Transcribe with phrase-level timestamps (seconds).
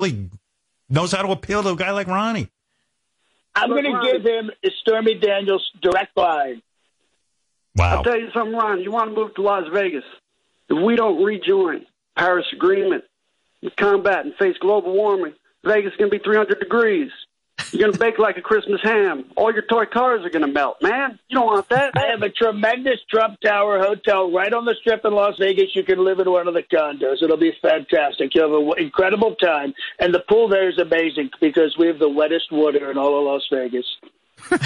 [0.00, 0.30] really
[0.88, 2.48] knows how to appeal to a guy like Ronnie.
[3.54, 6.62] I'm going to give him Stormy Daniels direct line.
[7.76, 7.98] Wow.
[7.98, 8.80] I'll tell you something, Ron.
[8.80, 10.04] You want to move to Las Vegas.
[10.68, 11.86] If we don't rejoin
[12.16, 13.04] Paris Agreement
[13.76, 15.34] combat and face global warming,
[15.64, 17.10] Vegas is going to be 300 degrees.
[17.72, 19.26] You're going to bake like a Christmas ham.
[19.36, 21.18] All your toy cars are going to melt, man.
[21.28, 21.96] You don't want that.
[21.96, 25.70] I have a tremendous Trump Tower hotel right on the strip in Las Vegas.
[25.74, 27.22] You can live in one of the condos.
[27.22, 28.34] It'll be fantastic.
[28.34, 29.72] You'll have an incredible time.
[29.98, 33.24] And the pool there is amazing because we have the wettest water in all of
[33.24, 33.86] Las Vegas.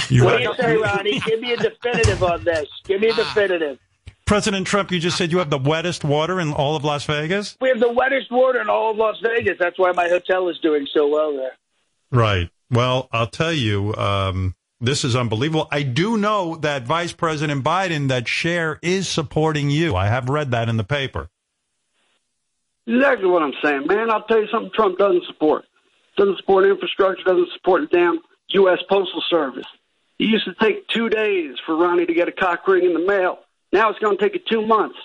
[0.09, 1.21] You What do you say, Ronnie?
[1.21, 2.69] Give me a definitive on this.
[2.85, 3.79] Give me a definitive.
[4.25, 7.59] President Trump, you just said you have the wettest water in all of Las Vegas?
[7.61, 9.57] We have the wettest water in all of Las Vegas.
[9.59, 11.53] That's why my hotel is doing so well there.
[12.11, 12.49] Right.
[12.75, 15.69] Well, I'll tell you, um, this is unbelievable.
[15.71, 19.95] I do know that Vice President Biden, that Cher is supporting you.
[19.95, 21.29] I have read that in the paper.
[22.89, 24.11] Exactly what I'm saying, man.
[24.11, 25.65] I'll tell you something Trump doesn't support.
[26.17, 28.19] Doesn't support infrastructure, doesn't support the damn
[28.49, 28.81] U.S.
[28.89, 29.67] Postal Service.
[30.19, 33.07] It used to take two days for Ronnie to get a cock ring in the
[33.07, 33.39] mail.
[33.73, 34.99] Now it's going to take you two months.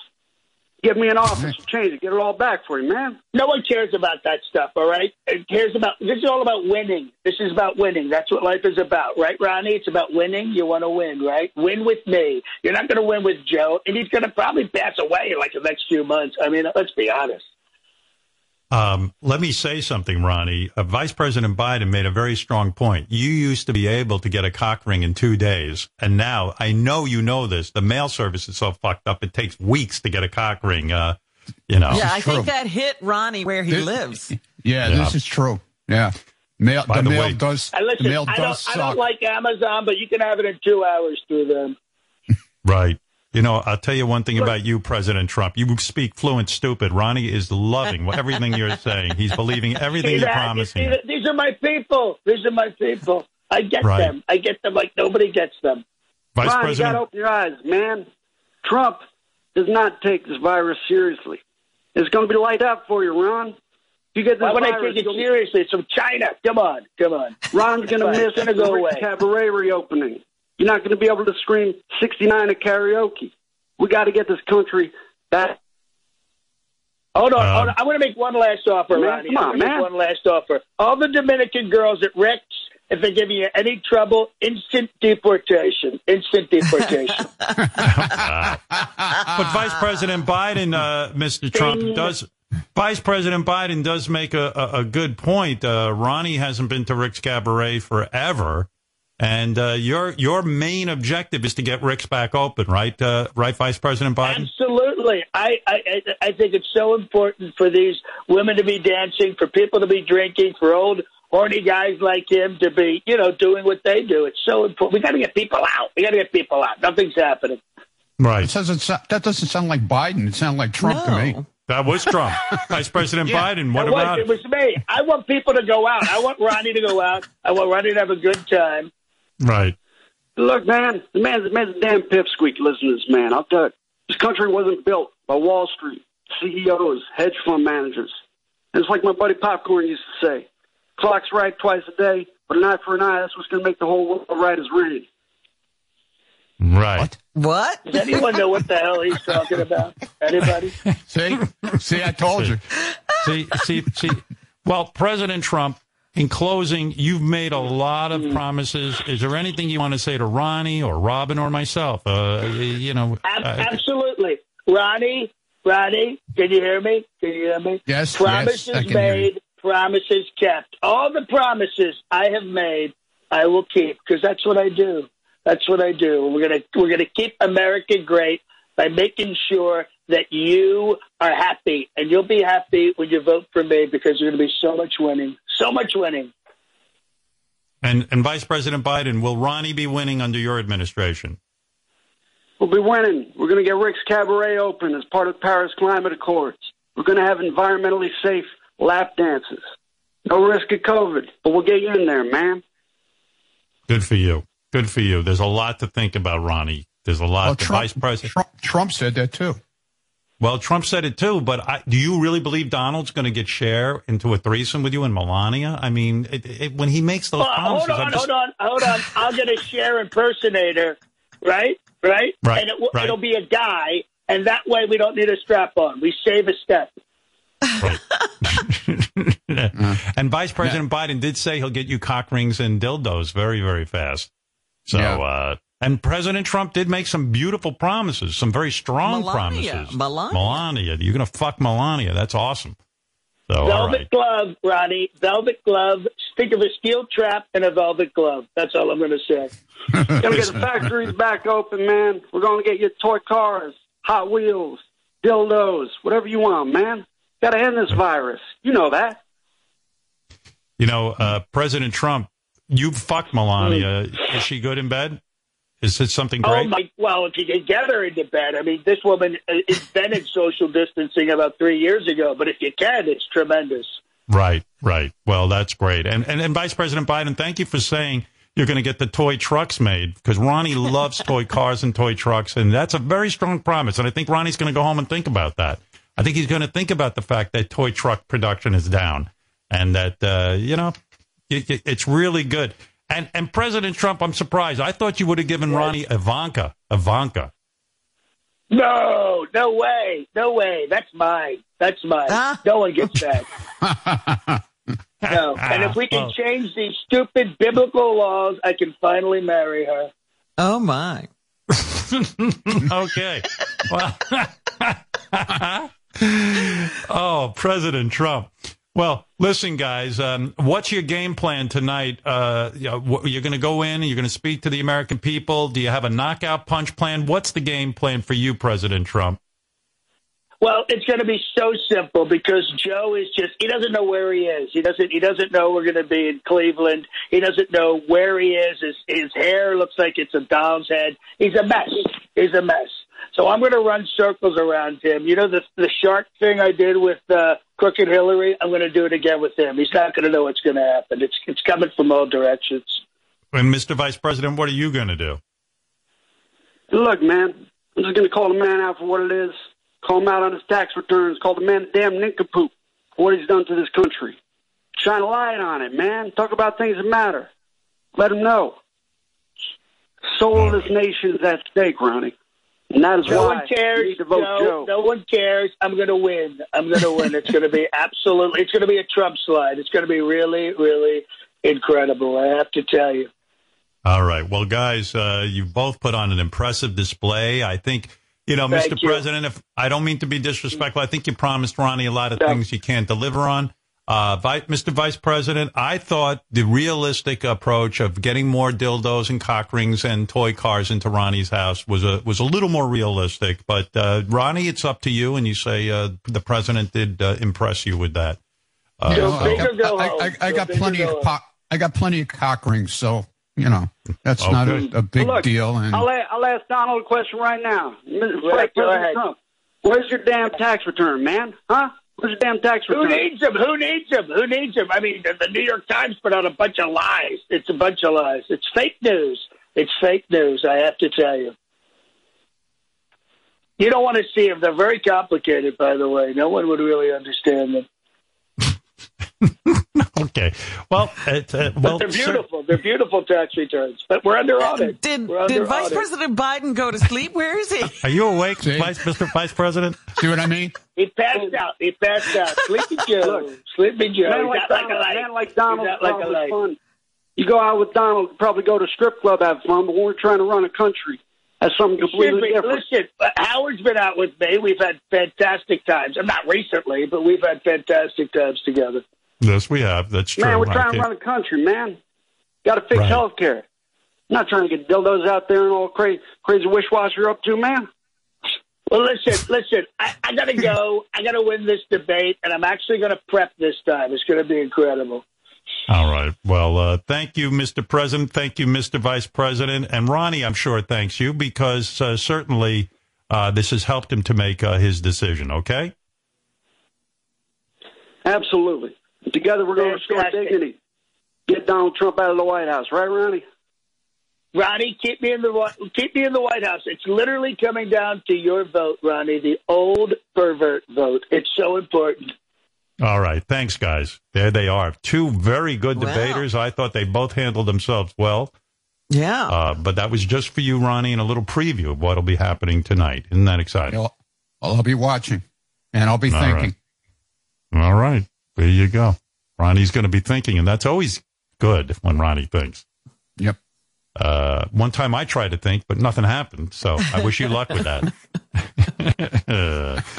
[0.84, 3.20] Give me an office, change it, get it all back for you, man.
[3.34, 5.12] No one cares about that stuff, all right?
[5.28, 7.12] It cares about this is all about winning.
[7.26, 8.10] This is about winning.
[8.10, 9.76] That's what life is about, right, Ronnie?
[9.76, 10.52] It's about winning.
[10.54, 11.52] You want to win, right?
[11.56, 12.42] Win with me.
[12.64, 15.40] You're not going to win with Joe, and he's going to probably pass away in
[15.40, 16.36] like the next few months.
[16.42, 17.46] I mean, let's be honest.
[18.72, 20.70] Um, let me say something, Ronnie.
[20.76, 23.08] Uh, Vice President Biden made a very strong point.
[23.10, 26.54] You used to be able to get a cock ring in two days, and now
[26.60, 27.72] I know you know this.
[27.72, 30.92] The mail service is so fucked up; it takes weeks to get a cock ring.
[30.92, 31.16] Uh,
[31.68, 31.92] you know.
[31.96, 32.34] Yeah, I true.
[32.36, 34.34] think that hit Ronnie where he This- lives.
[34.64, 34.98] Yeah, Yeah.
[34.98, 35.62] this is true.
[35.88, 36.12] Yeah.
[36.60, 37.72] Mail, By the, the mail way- does.
[37.82, 38.76] Listen, the mail I does don't, suck.
[38.76, 41.78] I don't like Amazon, but you can have it in two hours through them.
[42.66, 43.00] Right.
[43.32, 45.56] You know, I'll tell you one thing about you, President Trump.
[45.56, 46.92] You speak fluent stupid.
[46.92, 49.16] Ronnie is loving everything you're saying.
[49.18, 50.92] He's believing everything you're promising.
[51.08, 52.18] These are my people.
[52.26, 53.26] These are my people.
[53.52, 54.00] I get Right.
[54.00, 54.24] them.
[54.28, 55.86] I get them like nobody gets them.
[56.36, 58.06] Vice Ron, you got President, to open your eyes, man.
[58.66, 58.98] Trump
[59.56, 61.40] does not take this virus seriously.
[61.96, 63.50] It's going to be light out for you, Ron.
[63.50, 63.56] If
[64.16, 65.62] you get this Why would I take it seriously?
[65.62, 66.28] It's from China.
[66.46, 66.82] Come on.
[67.00, 67.36] Come on.
[67.54, 68.92] Ron's going to miss It's gonna go the away.
[69.00, 70.22] cabaret reopening.
[70.60, 73.32] You're not going to be able to scream 69 at karaoke.
[73.80, 74.92] We got to get this country
[75.32, 75.58] back.
[77.16, 77.76] Hold on, Um, hold on.
[77.78, 79.30] I want to make one last offer, Man, Ronnie.
[79.30, 79.82] come on, wanna make man.
[79.82, 80.60] One last offer.
[80.78, 82.44] All the Dominican girls at Rick's,
[82.90, 86.00] if they're giving you any trouble, instant deportation.
[86.08, 87.26] Instant deportation.
[87.40, 88.60] but
[89.54, 91.52] Vice President Biden, uh, Mr.
[91.52, 91.94] Trump, Ding.
[91.96, 92.28] does.
[92.76, 95.64] Vice President Biden does make a, a, a good point.
[95.64, 98.70] Uh, Ronnie hasn't been to Rick's Cabaret forever.
[99.22, 103.00] And uh, your your main objective is to get Rick's back open, right?
[103.02, 104.48] Uh, right, Vice President Biden.
[104.48, 105.26] Absolutely.
[105.34, 107.96] I, I I- I think it's so important for these
[108.30, 112.58] women to be dancing, for people to be drinking, for old horny guys like him
[112.62, 114.26] to be, you know, doing what they do.
[114.26, 114.94] It's so important.
[114.94, 115.90] We got to get people out.
[115.98, 116.82] We got to get people out.
[116.82, 117.60] Nothing's happening.
[118.20, 118.46] Right.
[118.46, 120.28] It doesn't so- that doesn't sound like Biden.
[120.30, 121.46] It sounds like Trump to me.
[121.68, 122.34] That was Trump.
[122.70, 123.54] Vice President Yeah.
[123.54, 123.74] Biden.
[123.74, 124.78] What it was, about it was me.
[124.88, 126.08] I want people to go out.
[126.10, 127.28] I want Ronnie to go out.
[127.44, 128.92] I want Ronnie to have a good time.
[129.40, 129.76] Right.
[130.38, 132.60] Look, man, the man's, the man's a damn pipsqueak.
[132.60, 133.34] Listen to this man.
[133.34, 133.72] I'll tell you.
[134.08, 136.02] This country wasn't built by Wall Street,
[136.42, 138.12] CEOs, hedge fund managers.
[138.74, 140.48] And it's like my buddy Popcorn used to say
[141.00, 143.70] clock's right twice a day, but an eye for an eye, that's what's going to
[143.70, 145.06] make the whole world right as rain.
[146.60, 147.16] Right.
[147.34, 147.84] What?
[147.86, 149.94] Does anyone know what the hell he's talking about?
[150.22, 150.70] Anybody?
[151.08, 151.38] See,
[151.80, 152.58] see, I told you.
[153.24, 154.10] see, see, see.
[154.66, 155.80] Well, President Trump,
[156.20, 159.02] in closing, you've made a lot of promises.
[159.08, 162.02] Is there anything you want to say to Ronnie or Robin or myself?
[162.06, 164.40] Uh, you know, Ab- uh, absolutely.
[164.68, 165.32] Ronnie,
[165.66, 167.06] Ronnie, can you hear me?
[167.22, 167.82] Can you hear me?
[167.86, 169.22] Yes, Promises yes, I can hear you.
[169.22, 170.76] made, promises kept.
[170.84, 172.94] All the promises I have made,
[173.32, 175.08] I will keep because that's what I do.
[175.46, 176.28] That's what I do.
[176.28, 178.42] We're gonna we're gonna keep America great
[178.76, 183.64] by making sure that you are happy, and you'll be happy when you vote for
[183.64, 186.34] me because there's going to be so much winning, so much winning.
[187.84, 191.38] and and Vice President Biden, will Ronnie be winning under your administration?
[192.60, 193.32] We'll be winning.
[193.38, 196.58] We're going to get Rick's Cabaret open as part of the Paris Climate Accords.
[196.96, 198.44] We're going to have environmentally safe
[198.78, 199.64] lap dances.
[200.30, 202.62] No risk of COVID, but we'll get you in there, man.
[203.88, 204.44] Good for you.
[204.74, 205.24] Good for you.
[205.24, 206.86] There's a lot to think about, Ronnie.
[207.06, 207.46] There's a lot.
[207.46, 208.34] Well, the Trump, Vice President.
[208.34, 209.56] Trump, Trump said that too.
[210.42, 213.48] Well, Trump said it too, but I, do you really believe Donald's going to get
[213.50, 215.78] Cher into a threesome with you and Melania?
[215.82, 218.32] I mean, it, it, when he makes those Well, promises, hold I'm on, just- hold
[218.32, 219.00] on, hold on.
[219.16, 220.98] I'll get a Cher impersonator,
[221.46, 221.78] right?
[222.02, 222.34] Right?
[222.46, 223.04] Right, And it, will right.
[223.04, 226.00] it'll be a guy, and that way we don't need a strap on.
[226.00, 226.90] We save a step.
[227.62, 228.00] Right.
[230.16, 233.84] and Vice President Biden did say he'll get you cock rings and dildos very, very
[233.86, 234.32] fast.
[234.88, 235.18] So, Yeah.
[235.18, 239.72] uh, and President Trump did make some beautiful promises, some very strong Melania.
[239.72, 239.96] promises.
[239.96, 240.34] Melania.
[240.34, 240.98] Melania.
[241.00, 242.14] You're going to fuck Melania.
[242.14, 242.76] That's awesome.
[243.52, 244.10] So, Velvet right.
[244.12, 245.10] glove, Ronnie.
[245.20, 246.06] Velvet glove.
[246.38, 248.46] Think of a steel trap and a velvet glove.
[248.56, 249.50] That's all I'm going to say.
[249.92, 252.22] Gonna get the factories back open, man.
[252.32, 254.78] We're gonna get you toy cars, Hot Wheels,
[255.26, 257.06] dildos, whatever you want, man.
[257.42, 258.42] Gotta end this virus.
[258.62, 259.24] You know that.
[260.78, 262.30] You know, uh, President Trump,
[262.68, 264.08] you fucked Melania.
[264.34, 265.22] Is she good in bed?
[265.82, 266.52] Is it something great?
[266.52, 266.70] Oh great?
[266.70, 266.92] my!
[266.98, 270.68] Well, if you can get her into bed, I mean, this woman uh, invented social
[270.68, 272.36] distancing about three years ago.
[272.36, 273.86] But if you can, it's tremendous.
[274.28, 275.12] Right, right.
[275.26, 276.06] Well, that's great.
[276.06, 279.08] And, and and Vice President Biden, thank you for saying you're going to get the
[279.08, 283.30] toy trucks made because Ronnie loves toy cars and toy trucks, and that's a very
[283.30, 283.98] strong promise.
[284.00, 285.80] And I think Ronnie's going to go home and think about that.
[286.18, 289.30] I think he's going to think about the fact that toy truck production is down,
[289.72, 290.92] and that uh, you know
[291.50, 292.74] it, it- it's really good.
[293.10, 294.80] And and President Trump, I'm surprised.
[294.80, 296.76] I thought you would have given Ronnie Ivanka.
[296.92, 297.52] Ivanka.
[298.70, 300.86] No, no way, no way.
[300.90, 301.64] That's mine.
[301.80, 302.28] That's mine.
[302.30, 302.62] Ah.
[302.66, 304.64] No one gets that.
[305.22, 305.56] No.
[305.58, 310.10] And if we can Well- change these stupid biblical laws, I can finally marry her.
[310.58, 311.28] Oh my.
[312.92, 313.42] okay.
[313.92, 314.18] Well,
[317.10, 318.48] oh, President Trump.
[318.96, 320.20] Well, listen, guys.
[320.20, 322.20] Um, what's your game plan tonight?
[322.26, 325.20] Uh, you you're going to go in and you're going to speak to the American
[325.20, 325.70] people.
[325.70, 327.26] Do you have a knockout punch plan?
[327.26, 329.40] What's the game plan for you, President Trump?
[330.62, 334.42] Well, it's going to be so simple because Joe is just—he doesn't know where he
[334.42, 334.70] is.
[334.74, 335.10] He doesn't.
[335.10, 337.08] He doesn't know we're going to be in Cleveland.
[337.32, 338.78] He doesn't know where he is.
[338.82, 341.16] His his hair looks like it's a doll's head.
[341.38, 341.90] He's a mess.
[342.36, 342.90] He's a mess.
[343.40, 345.26] So I'm going to run circles around him.
[345.26, 348.58] You know the the shark thing I did with uh, Crooked Hillary.
[348.60, 349.78] I'm going to do it again with him.
[349.78, 351.22] He's not going to know what's going to happen.
[351.22, 352.84] It's it's coming from all directions.
[353.54, 353.96] And Mr.
[353.96, 355.38] Vice President, what are you going to do?
[356.92, 359.52] Look, man, I'm just gonna call the man out for what it is.
[360.06, 361.38] Call him out on his tax returns.
[361.42, 362.72] Call the man a damn nincompoop
[363.16, 364.38] for what he's done to this country.
[364.98, 366.32] Shine a light on it, man.
[366.32, 367.48] Talk about things that matter.
[368.18, 368.76] Let him know.
[370.40, 372.36] Soul of this nation is at stake, Ronnie.
[372.92, 374.00] And that is No why one cares.
[374.00, 374.58] you need to vote Joe.
[374.60, 374.86] Joe.
[374.88, 375.70] No one cares.
[375.80, 376.60] I'm going to win.
[376.74, 377.36] I'm going to win.
[377.36, 378.62] It's going to be absolutely.
[378.62, 379.78] It's going to be a Trump slide.
[379.78, 381.24] It's going to be really, really
[381.64, 382.38] incredible.
[382.38, 383.30] I have to tell you.
[384.06, 384.50] All right.
[384.50, 387.64] Well, guys, uh, you've both put on an impressive display.
[387.64, 388.08] I think,
[388.48, 389.02] you know, Thank Mr.
[389.02, 389.08] you.
[389.10, 392.32] President, if I don't mean to be disrespectful, I think you promised Ronnie a lot
[392.32, 392.48] of Yeah.
[392.48, 393.74] things you can't deliver on.
[394.10, 394.92] Uh, Vi- Mr.
[394.92, 400.28] Vice President, I thought the realistic approach of getting more dildos and cock rings and
[400.28, 403.60] toy cars into Ronnie's house was a was a little more realistic.
[403.68, 405.36] But uh, Ronnie, it's up to you.
[405.36, 408.40] And you say uh, the president did uh, impress you with that.
[409.00, 410.08] Uh, You know, I got, I.
[410.08, 411.24] I, I got plenty of home.
[411.24, 413.92] cock, I got plenty of cock rings, so you know
[414.24, 415.78] that's not a, a big Look, deal.
[415.78, 417.96] And I'll, a- I'll ask Donald a question right now.
[418.08, 418.42] Mr.
[418.42, 419.14] Go ahead, go President ahead.
[419.14, 419.38] Trump,
[419.84, 421.54] where's your damn tax return, man?
[421.70, 421.90] Huh?
[422.22, 423.54] Where's your damn tax Who needs them?
[423.54, 424.26] Who needs them?
[424.26, 424.88] Who needs them?
[424.92, 427.40] I mean, the, the New York Times put out a bunch of lies.
[427.50, 428.44] It's a bunch of lies.
[428.50, 429.40] It's fake news.
[429.76, 430.66] It's fake news.
[430.70, 431.54] I have to tell you.
[433.78, 434.60] You don't want to see them.
[434.60, 436.34] They're very complicated, by the way.
[436.36, 437.88] No one would really understand them.
[440.24, 440.54] okay.
[440.90, 442.64] Well, it, uh, well, they're sir- beautiful.
[442.64, 444.04] They're beautiful tax returns.
[444.08, 445.02] But we're under audit.
[445.02, 445.98] Did We're did under Vice audit.
[445.98, 447.34] President Biden go to sleep?
[447.34, 447.84] Where is he?
[448.04, 449.32] Are you awake, Vice, Mr.
[449.32, 449.96] Vice President?
[450.20, 450.72] see what I mean?
[450.96, 451.76] He passed out.
[451.80, 452.50] He passed out.
[452.66, 453.44] Sleepy Joe.
[453.46, 454.30] Look, Sleepy Joe.
[454.30, 455.16] man like not like a light.
[455.16, 456.50] man like Donald not like a light.
[456.50, 456.78] fun.
[457.36, 460.40] You go out with Donald, probably go to strip club, have fun, but we're trying
[460.40, 461.22] to run a country.
[461.62, 462.84] That's something completely Excuse me, different.
[462.92, 464.58] Listen, uh, Howard's been out with me.
[464.58, 466.18] We've had fantastic times.
[466.18, 469.04] I'm not recently, but we've had fantastic times together.
[469.40, 470.10] Yes, we have.
[470.10, 470.44] That's true.
[470.44, 471.98] Man, we're I trying to run a country, man.
[472.66, 473.08] Got to fix Right.
[473.08, 473.64] health care.
[474.30, 477.42] Not trying to get dildos out there and all crazy, crazy wish wash you're up
[477.44, 477.88] to, man.
[478.92, 479.86] Well, listen, listen.
[480.00, 481.06] I, I got to go.
[481.14, 484.12] I got to win this debate, and I'm actually going to prep this time.
[484.14, 485.24] It's going to be incredible.
[485.88, 486.34] All right.
[486.46, 487.88] Well, uh, thank you, Mr.
[487.88, 488.32] President.
[488.32, 489.00] Thank you, Mr.
[489.00, 489.88] Vice President.
[489.92, 492.90] And Ronnie, I'm sure thanks you because uh, certainly
[493.30, 495.52] uh, this has helped him to make uh, his decision.
[495.52, 495.94] Okay.
[498.26, 498.96] Absolutely.
[499.34, 500.50] Together we're going to restore Fantastic.
[500.50, 500.80] dignity.
[501.48, 503.44] Get Donald Trump out of the White House, right, Ronnie?
[504.56, 506.82] Ronnie, keep me in the Whi- keep me in the White House.
[506.86, 511.26] It's literally coming down to your vote, Ronnie, the old pervert vote.
[511.32, 512.32] It's so important.
[513.02, 513.44] All right.
[513.48, 514.20] Thanks, guys.
[514.34, 514.94] There they are.
[515.04, 516.14] Two very good Wow.
[516.14, 516.56] debaters.
[516.56, 518.52] I thought they both handled themselves well.
[519.10, 519.48] Yeah.
[519.48, 522.36] Uh, but that was just for you, Ronnie, and a little preview of what'll be
[522.36, 523.26] happening tonight.
[523.32, 524.00] Isn't that exciting?
[524.00, 524.18] Well,
[524.62, 525.44] I'll be watching,
[525.94, 526.76] and I'll be All thinking.
[527.72, 527.84] right.
[527.84, 528.28] All right.
[528.60, 529.16] There you go.
[529.58, 531.24] Ronnie's going to be thinking, and that's always
[531.62, 532.86] good when Ronnie thinks.
[533.38, 533.56] Yep.
[534.20, 536.74] Uh, one time I tried to think, but nothing happened.
[536.74, 538.04] So I wish you luck with that.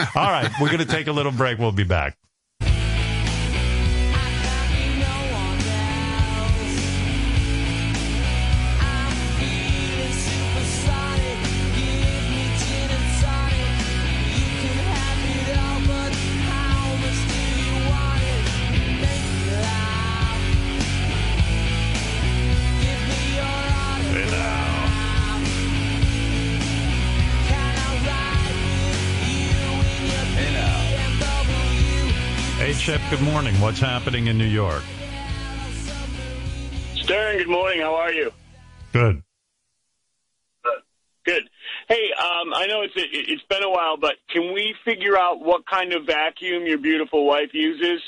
[0.16, 0.50] all right.
[0.58, 1.58] We're going to take a little break.
[1.58, 2.16] We'll be back.
[32.70, 33.60] Hey, Chip, good morning.
[33.60, 34.84] What's happening in New York?
[36.94, 37.80] Stern, good morning.
[37.80, 38.30] How are you?
[38.92, 39.24] Good.
[41.24, 41.42] Good.
[41.88, 45.66] Hey, um, I know it's it's been a while, but can we figure out what
[45.66, 48.02] kind of vacuum your beautiful wife uses?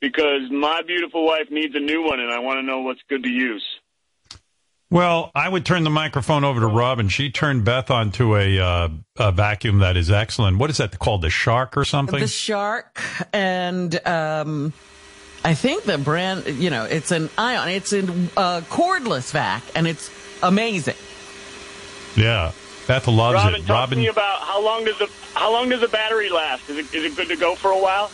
[0.00, 3.24] Because my beautiful wife needs a new one, and I want to know what's good
[3.24, 3.64] to use.
[4.94, 8.60] Well, I would turn the microphone over to Rob, and She turned Beth onto a,
[8.60, 10.58] uh, a vacuum that is excellent.
[10.58, 11.22] What is that called?
[11.22, 12.20] The Shark or something?
[12.20, 14.72] The Shark and um,
[15.44, 17.70] I think the brand, you know, it's an ion.
[17.70, 18.04] It's a
[18.36, 20.08] uh, cordless vac, and it's
[20.44, 20.94] amazing.
[22.16, 22.52] yeah.
[22.86, 23.66] Beth loves Robin, it.
[23.66, 26.70] talk Robin, to me about how long does the how long does the battery last?
[26.70, 28.12] Is it is it good to go for a while?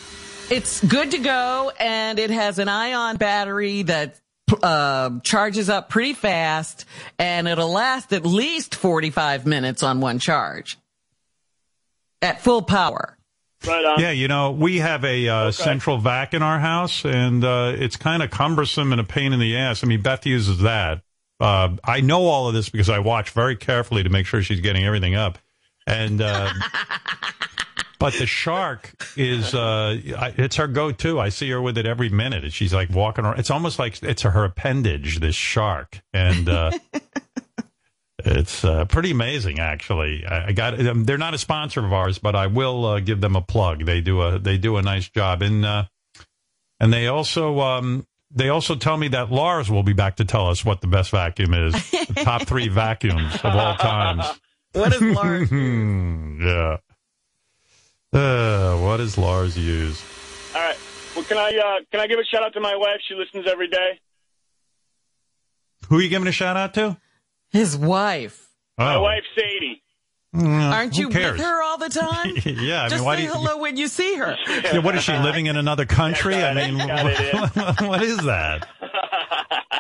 [0.48, 4.18] It's good to go, and it has an ion battery that
[4.62, 6.84] uh, charges up pretty fast,
[7.18, 10.78] and it'll last at least 45 minutes on one charge
[12.22, 13.16] at full power.
[13.66, 14.00] Right on.
[14.00, 17.96] yeah, you know, we have a uh, central vac in our house, and uh, it's
[17.96, 19.84] kind of cumbersome and a pain in the ass.
[19.84, 21.02] I mean, Beth uses that.
[21.38, 24.60] Uh, I know all of this because I watch very carefully to make sure she's
[24.60, 25.38] getting everything up.
[25.86, 26.52] And uh,
[28.00, 29.96] but the shark is uh,
[30.36, 31.20] it's her go-to.
[31.20, 32.42] I see her with it every minute.
[32.44, 33.38] And She's like walking around.
[33.38, 35.20] It's almost like it's her appendage.
[35.20, 36.72] This shark, and uh,
[38.18, 39.60] it's uh, pretty amazing.
[39.60, 40.84] Actually, I, I got.
[40.84, 43.84] Um, they're not a sponsor of ours, but I will uh, give them a plug.
[43.84, 45.84] They do a they do a nice job, and uh,
[46.80, 47.60] and they also.
[47.60, 50.86] Um, they also tell me that Lars will be back to tell us what the
[50.86, 51.72] best vacuum is.
[51.90, 54.24] The top three vacuums of all times.
[54.72, 55.50] What is Lars?
[56.40, 56.76] Yeah.
[58.12, 60.02] Uh, what does Lars use?
[60.54, 60.76] All right.
[61.14, 63.00] Well, can I uh, can I give a shout out to my wife?
[63.08, 64.00] She listens every day.
[65.88, 66.96] Who are you giving a shout out to?
[67.50, 68.48] His wife.
[68.78, 69.82] My Oh, wife Sadie.
[70.34, 71.32] mm, Aren't you cares?
[71.32, 72.34] with her all the time?
[72.44, 73.32] yeah, I Just mean, why say do you?
[73.32, 74.36] hello when you see her.
[74.48, 76.36] Yeah, what is she living in another country?
[76.36, 78.68] I mean, what, what is that?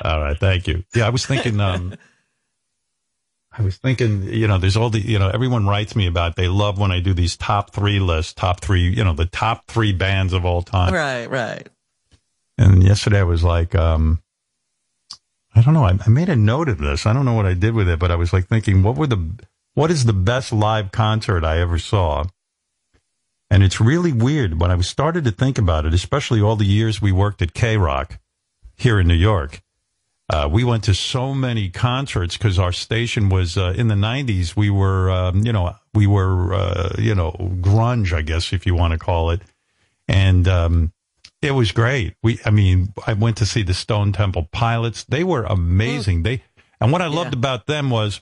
[0.04, 0.84] All right, thank you.
[0.94, 1.60] Yeah, I was thinking.
[1.60, 1.94] Um,
[3.60, 6.34] I was thinking, you know, there's all the, you know, everyone writes me about.
[6.34, 9.66] They love when I do these top three lists, top three, you know, the top
[9.66, 10.94] three bands of all time.
[10.94, 11.68] Right, right.
[12.56, 14.22] And yesterday I was like, um,
[15.54, 15.84] I don't know.
[15.84, 17.04] I, I made a note of this.
[17.04, 19.06] I don't know what I did with it, but I was like thinking, what were
[19.06, 19.30] the,
[19.74, 22.24] what is the best live concert I ever saw?
[23.50, 27.02] And it's really weird when I started to think about it, especially all the years
[27.02, 28.18] we worked at K Rock
[28.76, 29.60] here in New York.
[30.32, 34.54] Uh, we went to so many concerts because our station was uh, in the '90s.
[34.54, 38.76] We were, um, you know, we were, uh, you know, grunge, I guess, if you
[38.76, 39.42] want to call it,
[40.06, 40.92] and um,
[41.42, 42.14] it was great.
[42.22, 45.02] We, I mean, I went to see the Stone Temple Pilots.
[45.02, 46.22] They were amazing.
[46.22, 46.44] They,
[46.80, 47.38] and what I loved Yeah.
[47.38, 48.20] about them was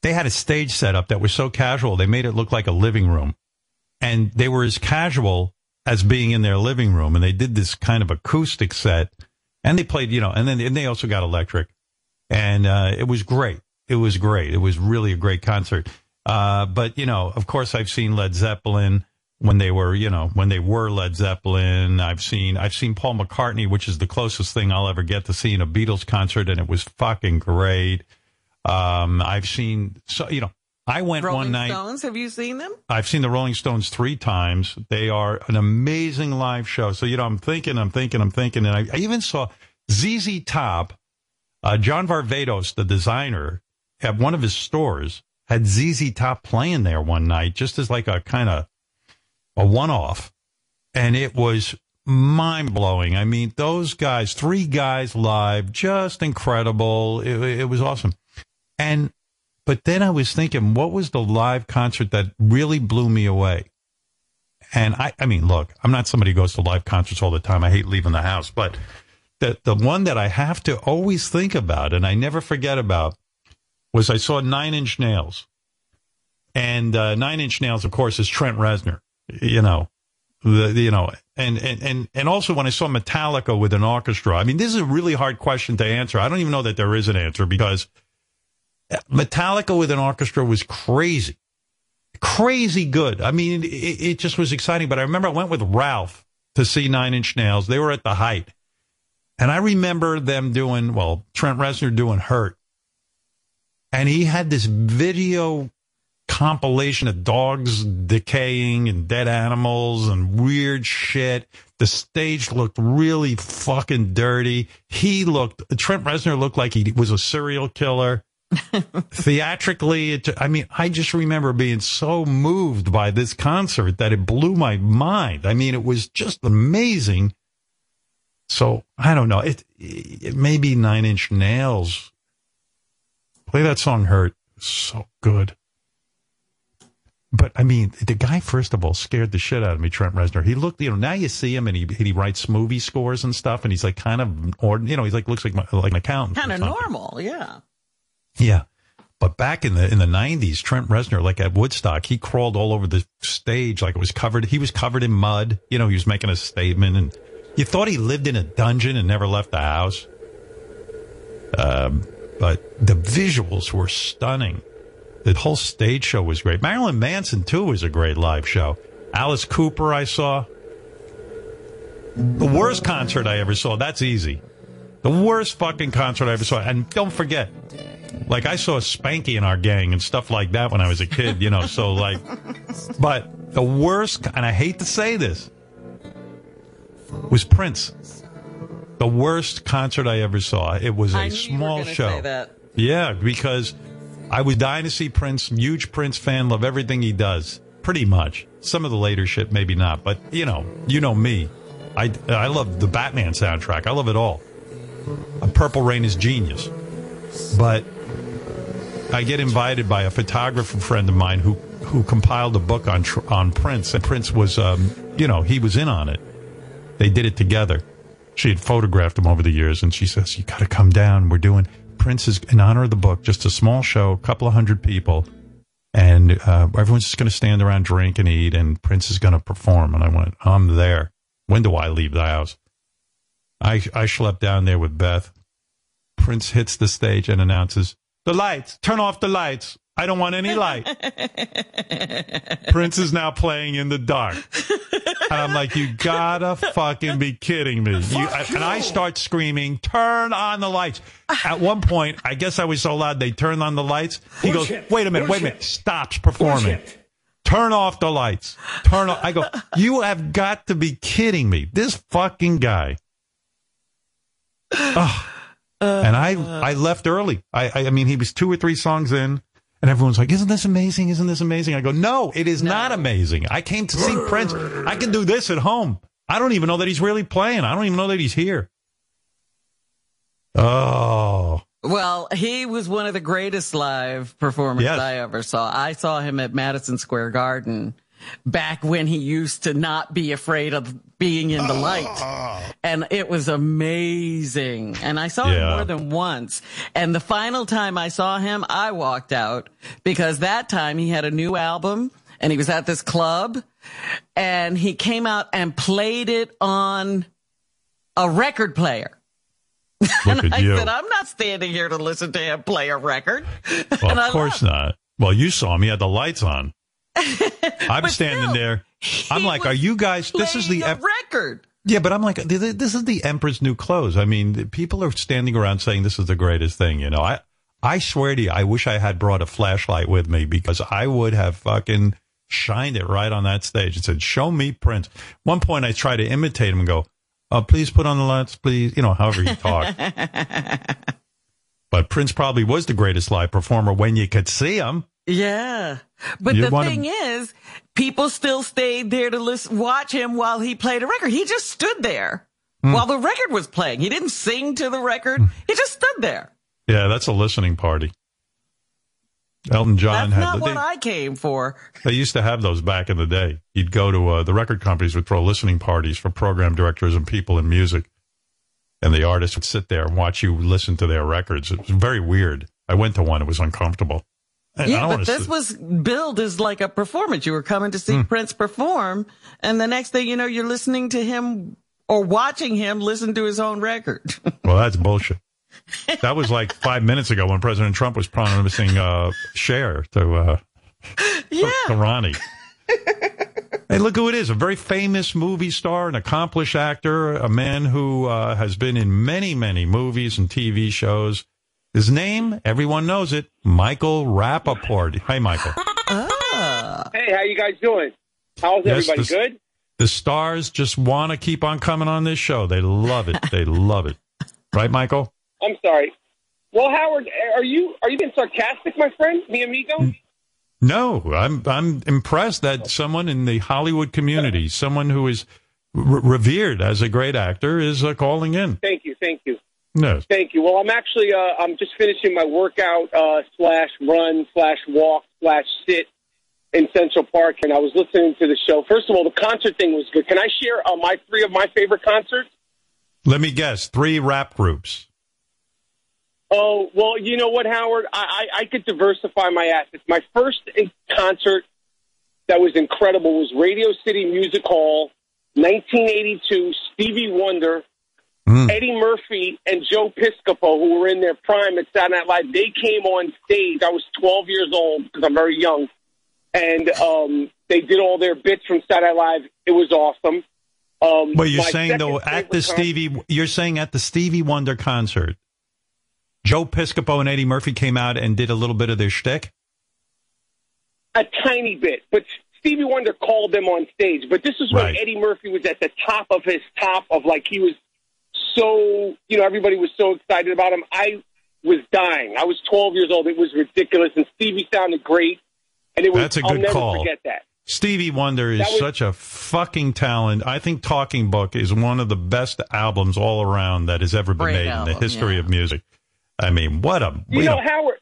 [0.00, 1.96] they had a stage setup that was so casual.
[1.96, 3.34] They made it look like a living room,
[4.00, 5.52] and they were as casual
[5.84, 7.14] as being in their living room.
[7.14, 9.12] And they did this kind of acoustic set,
[9.66, 11.68] and they played, you know, and then and they also got electric,
[12.30, 13.60] and uh, it was great.
[13.88, 14.54] It was great.
[14.54, 15.88] It was really a great concert.
[16.24, 19.04] Uh, but you know, of course, I've seen Led Zeppelin
[19.38, 22.00] when they were, you know, when they were Led Zeppelin.
[22.00, 25.32] I've seen, I've seen Paul McCartney, which is the closest thing I'll ever get to
[25.32, 28.02] seeing a Beatles concert, and it was fucking great.
[28.64, 30.50] Um, I've seen, so you know,
[30.86, 31.70] I went Rolling one night.
[31.70, 32.72] Stones, have you seen them?
[32.88, 34.78] I've seen the Rolling Stones three times.
[34.88, 36.92] They are an amazing live show.
[36.92, 39.48] So, you know, I'm thinking, I'm thinking, I'm thinking, and I, I even saw
[39.90, 40.92] ZZ Top,
[41.64, 43.62] uh, John Varvatos, the designer,
[44.00, 48.06] at one of his stores, had ZZ Top playing there one night, just as like
[48.06, 48.68] a kind of
[49.56, 50.32] a one off.
[50.94, 51.74] And it was
[52.04, 53.16] mind blowing.
[53.16, 57.20] I mean, those guys, three guys live, just incredible.
[57.22, 58.14] It, it was awesome.
[58.78, 59.12] And
[59.66, 63.64] but then I was thinking, what was the live concert that really blew me away?
[64.72, 67.38] And I, I mean, look, I'm not somebody who goes to live concerts all the
[67.38, 67.62] time.
[67.62, 68.78] I hate leaving the house, but
[69.40, 73.14] the the one that I have to always think about and I never forget about
[73.92, 75.46] was I saw Nine Inch Nails,
[76.54, 79.00] and uh, Nine Inch Nails, of course, is Trent Reznor.
[79.42, 79.88] You know,
[80.42, 84.36] The, you know, and, and, and, and also when I saw Metallica with an orchestra,
[84.36, 86.18] I mean, this is a really hard question to answer.
[86.18, 87.88] I don't even know that there is an answer because
[89.10, 91.36] Metallica with an orchestra was crazy,
[92.20, 93.20] crazy good.
[93.20, 94.88] I mean, it, it just was exciting.
[94.88, 96.24] But I remember I went with Ralph
[96.54, 97.66] to see Nine Inch Nails.
[97.66, 98.48] They were at the height.
[99.38, 102.56] And I remember them doing, well, Trent Reznor doing Hurt.
[103.92, 105.70] And he had this video
[106.28, 111.48] compilation of dogs decaying and dead animals and weird shit.
[111.78, 114.68] The stage looked really fucking dirty.
[114.88, 118.24] He looked, Trent Reznor looked like he was a serial killer.
[119.10, 124.26] Theatrically, it, I mean, I just remember being so moved by this concert that it
[124.26, 125.46] blew my mind.
[125.46, 127.34] I mean, it was just amazing.
[128.48, 129.40] So I don't know.
[129.40, 132.12] It, it maybe Nine Inch Nails.
[133.46, 135.56] Play that song "Hurt." So good.
[137.32, 139.90] But I mean, the guy first of all scared the shit out of me.
[139.90, 140.44] Trent Reznor.
[140.44, 140.96] He looked, you know.
[140.96, 143.96] Now you see him and he he writes movie scores and stuff, and he's like
[143.96, 146.38] kind of, or you know, he's like looks like my, like an accountant.
[146.38, 147.60] Kind of normal, yeah.
[148.38, 148.62] Yeah.
[149.18, 152.72] But back in the in the nineties, Trent Reznor, like at Woodstock, he crawled all
[152.72, 154.44] over the stage like it was covered.
[154.44, 155.58] He was covered in mud.
[155.70, 157.18] You know, he was making a statement, and
[157.56, 160.06] you thought he lived in a dungeon and never left the house.
[161.56, 162.02] Um,
[162.38, 164.60] but the visuals were stunning.
[165.24, 166.60] The whole stage show was great.
[166.60, 168.76] Marilyn Manson too was a great live show.
[169.14, 170.44] Alice Cooper, I saw.
[172.14, 173.76] The worst concert I ever saw.
[173.76, 174.42] That's easy.
[175.02, 176.60] The worst fucking concert I ever saw.
[176.60, 177.50] And don't forget,
[178.28, 181.06] like I saw Spanky in our gang and stuff like that when I was a
[181.06, 181.66] kid, you know.
[181.66, 182.18] So like,
[183.00, 185.50] but the worst, and I hate to say this,
[187.30, 188.22] was Prince.
[188.98, 190.76] The worst concert I ever saw.
[190.76, 192.46] It was a I knew you were small show.
[192.74, 193.74] Yeah, because
[194.30, 195.48] I was dying to see Prince.
[195.48, 196.48] Huge Prince fan.
[196.48, 197.60] Love everything he does.
[197.82, 198.46] Pretty much.
[198.60, 200.02] Some of the later shit, maybe not.
[200.02, 201.48] But you know, you know me.
[201.96, 203.86] I I love the Batman soundtrack.
[203.86, 204.40] I love it all.
[205.40, 206.68] A Purple Rain is genius.
[207.58, 207.84] But
[209.12, 213.04] I get invited by a photographer friend of mine who who compiled a book on
[213.28, 216.20] on Prince, and Prince was, um, you know, he was in on it.
[216.98, 217.82] They did it together.
[218.34, 221.28] She had photographed him over the years, and she says, "You got to come down.
[221.28, 223.22] We're doing Prince is in honor of the book.
[223.22, 225.26] Just a small show, a couple of hundred people,
[225.94, 229.32] and uh, everyone's just going to stand around, drink, and eat, and Prince is going
[229.32, 231.12] to perform." And I went, "I'm there.
[231.46, 232.56] When do I leave the house?"
[233.60, 235.32] I I schlepped down there with Beth.
[236.16, 237.94] Prince hits the stage and announces,
[238.26, 238.76] "The lights.
[238.82, 239.78] Turn off the lights.
[239.96, 240.84] I don't want any light."
[242.70, 244.36] Prince is now playing in the dark.
[245.30, 247.98] And I'm like, you gotta fucking be kidding me.
[247.98, 251.00] You, I- and I start screaming, turn on the lights.
[251.44, 254.20] At one point, I guess I was so loud, they turned on the lights.
[254.42, 255.62] He goes, wait a minute, wait a minute.
[255.62, 256.78] Stops performing.
[257.44, 258.56] Turn off the lights.
[258.84, 259.20] Turn off.
[259.22, 259.44] I go,
[259.76, 261.68] you have got to be kidding me.
[261.72, 262.96] This fucking guy.
[264.72, 265.26] Ugh.
[265.80, 266.60] And I, uh, uh.
[266.64, 267.42] I left early.
[267.52, 269.42] I, I, I mean, he was two or three songs in.
[269.82, 271.10] And everyone's like, isn't this amazing?
[271.10, 271.74] Isn't this amazing?
[271.74, 273.46] I go, no, it is not amazing.
[273.50, 274.54] I came to see Prince.
[274.54, 276.00] I can do this at home.
[276.28, 277.60] I don't even know that he's really playing.
[277.60, 278.70] I don't even know that he's here.
[280.54, 284.98] Oh, Well, he was one of the greatest live performers Yes.
[284.98, 285.70] I ever saw.
[285.72, 287.94] I saw him at Madison Square Garden
[288.46, 292.06] back when he used to not be afraid of being in the light.
[292.08, 292.72] Ah.
[292.82, 294.96] And it was amazing.
[295.02, 296.62] And I saw him more than once.
[296.94, 299.68] And the final time I saw him, I walked out
[300.04, 303.62] because that time he had a new album and he was at this club
[304.34, 307.24] and he came out and played it on
[308.16, 309.10] a record player.
[310.26, 310.76] look at I you.
[310.76, 313.46] said, I'm not standing here to listen to him play a record.
[314.02, 314.96] Well, of course not.
[315.18, 315.82] Well, you saw him.
[315.82, 316.74] He had the lights on.
[317.16, 318.84] I'm standing still, there.
[319.30, 321.66] I'm like, are you guys, this is the, ep- record.
[321.84, 324.16] yeah, but I'm like, th- th- this is the Emperor's new clothes.
[324.16, 327.20] I mean, people are standing around saying this is the greatest thing, you know.
[327.20, 327.40] I,
[327.82, 331.06] I swear to you, I wish I had brought a flashlight with me because I
[331.06, 332.14] would have fucking
[332.48, 335.08] shined it right on that stage and said, show me Prince.
[335.42, 337.04] One point I tried to imitate him and go,
[337.50, 339.94] uh, please put on the lights, please, you know, however you talk.
[341.90, 345.04] but Prince probably was the greatest live performer when you could see him.
[345.26, 345.98] Yeah.
[346.40, 347.52] But You the thing is,
[347.94, 351.30] people still stayed there to listen, watch him while he played a record.
[351.30, 352.46] He just stood there
[352.82, 352.92] Hmm.
[352.92, 354.00] while the record was playing.
[354.00, 355.40] He didn't sing to the record.
[355.66, 356.52] He just stood there.
[356.86, 358.12] Yeah, that's a listening party.
[359.72, 360.40] Elton John That's had.
[360.40, 361.74] not they, what I came for.
[362.04, 363.58] they used to have those back in the day.
[363.74, 367.26] You'd go to uh, the record companies would throw listening parties for program directors and
[367.26, 368.08] people in music,
[369.02, 371.72] and the artists would sit there and watch you listen to their records.
[371.72, 372.68] It was very weird.
[372.88, 374.24] I went to one; it was uncomfortable.
[374.78, 377.46] Yeah, but this see- was billed as like a performance.
[377.46, 378.22] You were coming to see Hmm.
[378.22, 379.26] Prince perform,
[379.60, 381.76] and the next thing you know, you're listening to him
[382.08, 384.34] or watching him listen to his own record.
[384.64, 385.38] Well, that's bullshit.
[386.22, 390.56] That was like five minutes ago when President Trump was promising uh, Cher to uh,
[391.50, 391.70] yeah.
[391.86, 392.34] to Ronnie.
[393.88, 398.26] hey, look who it is—a very famous movie star, an accomplished actor, a man who
[398.26, 401.44] uh, has been in many, many movies and TV shows.
[401.96, 405.18] His name, everyone knows it, Michael Rappaport.
[405.20, 405.72] Hi, Michael.
[406.08, 407.08] Ah.
[407.14, 408.10] Hey, how you guys doing?
[408.60, 409.18] How's Yes, everybody?
[409.20, 409.60] this- Good.
[409.96, 412.66] The stars just want to keep on coming on this show.
[412.66, 413.38] They love it.
[413.50, 414.18] They love it.
[414.74, 415.32] Right, Michael?
[415.62, 416.12] I'm sorry.
[416.70, 420.12] Well, Howard, are you are you being sarcastic, my friend, mi amigo?
[420.82, 425.46] No, I'm I'm impressed that someone in the Hollywood community, someone who is
[425.94, 428.76] re- revered as a great actor, is uh, calling in.
[428.76, 429.55] Thank you, thank you,
[429.96, 430.62] No, thank you.
[430.62, 435.64] Well, I'm actually uh, I'm just finishing my workout uh, slash run slash walk slash
[435.88, 436.06] sit
[436.72, 438.84] in Central Park, and I was listening to the show.
[438.88, 440.28] First of all, the concert thing was good.
[440.28, 442.50] Can I share uh, my three of my favorite concerts?
[443.24, 443.88] let me guess.
[443.88, 445.08] Three rap groups.
[446.50, 448.06] Oh well, you know what, Howard?
[448.12, 450.04] I, I, I could diversify my assets.
[450.08, 450.60] My first
[451.10, 451.64] concert
[452.48, 455.10] that was incredible was Radio City Music Hall,
[455.54, 456.72] 1982.
[456.92, 457.82] Stevie Wonder,
[458.46, 458.70] Mm.
[458.70, 462.52] Eddie Murphy, and Joe Piscopo, who were in their prime at Saturday Night Live.
[462.52, 463.82] They came on stage.
[463.82, 465.88] I was 12 years old because I'm very young,
[466.54, 469.40] and um, they did all their bits from Saturday Night Live.
[469.66, 470.44] It was awesome.
[471.02, 475.36] Um, Well, you're saying though at the Stevie, you're saying at the Stevie Wonder concert,
[476.44, 479.50] Joe Piscopo and Eddie Murphy came out and did a little bit of their shtick.
[481.16, 482.24] a tiny bit, but
[482.60, 484.22] Stevie Wonder called them on stage.
[484.30, 484.96] But this is when Right.
[485.00, 487.72] Eddie Murphy was at the top of his top of like he was
[488.56, 490.82] so you know everybody was so excited about him.
[490.92, 491.22] I
[491.64, 492.34] was dying.
[492.38, 493.26] I was 12 years old.
[493.26, 495.38] It was ridiculous, and Stevie sounded great.
[495.96, 496.98] And it was That's a I'll good never call.
[496.98, 497.42] forget that.
[497.64, 500.46] Stevie Wonder is was- such a fucking talent.
[500.46, 504.34] I think Talking Book is one of the best albums all around that has ever
[504.34, 505.40] been Great made in the history yeah.
[505.40, 505.82] of music.
[506.38, 507.98] I mean, what a You you know, know, Howard,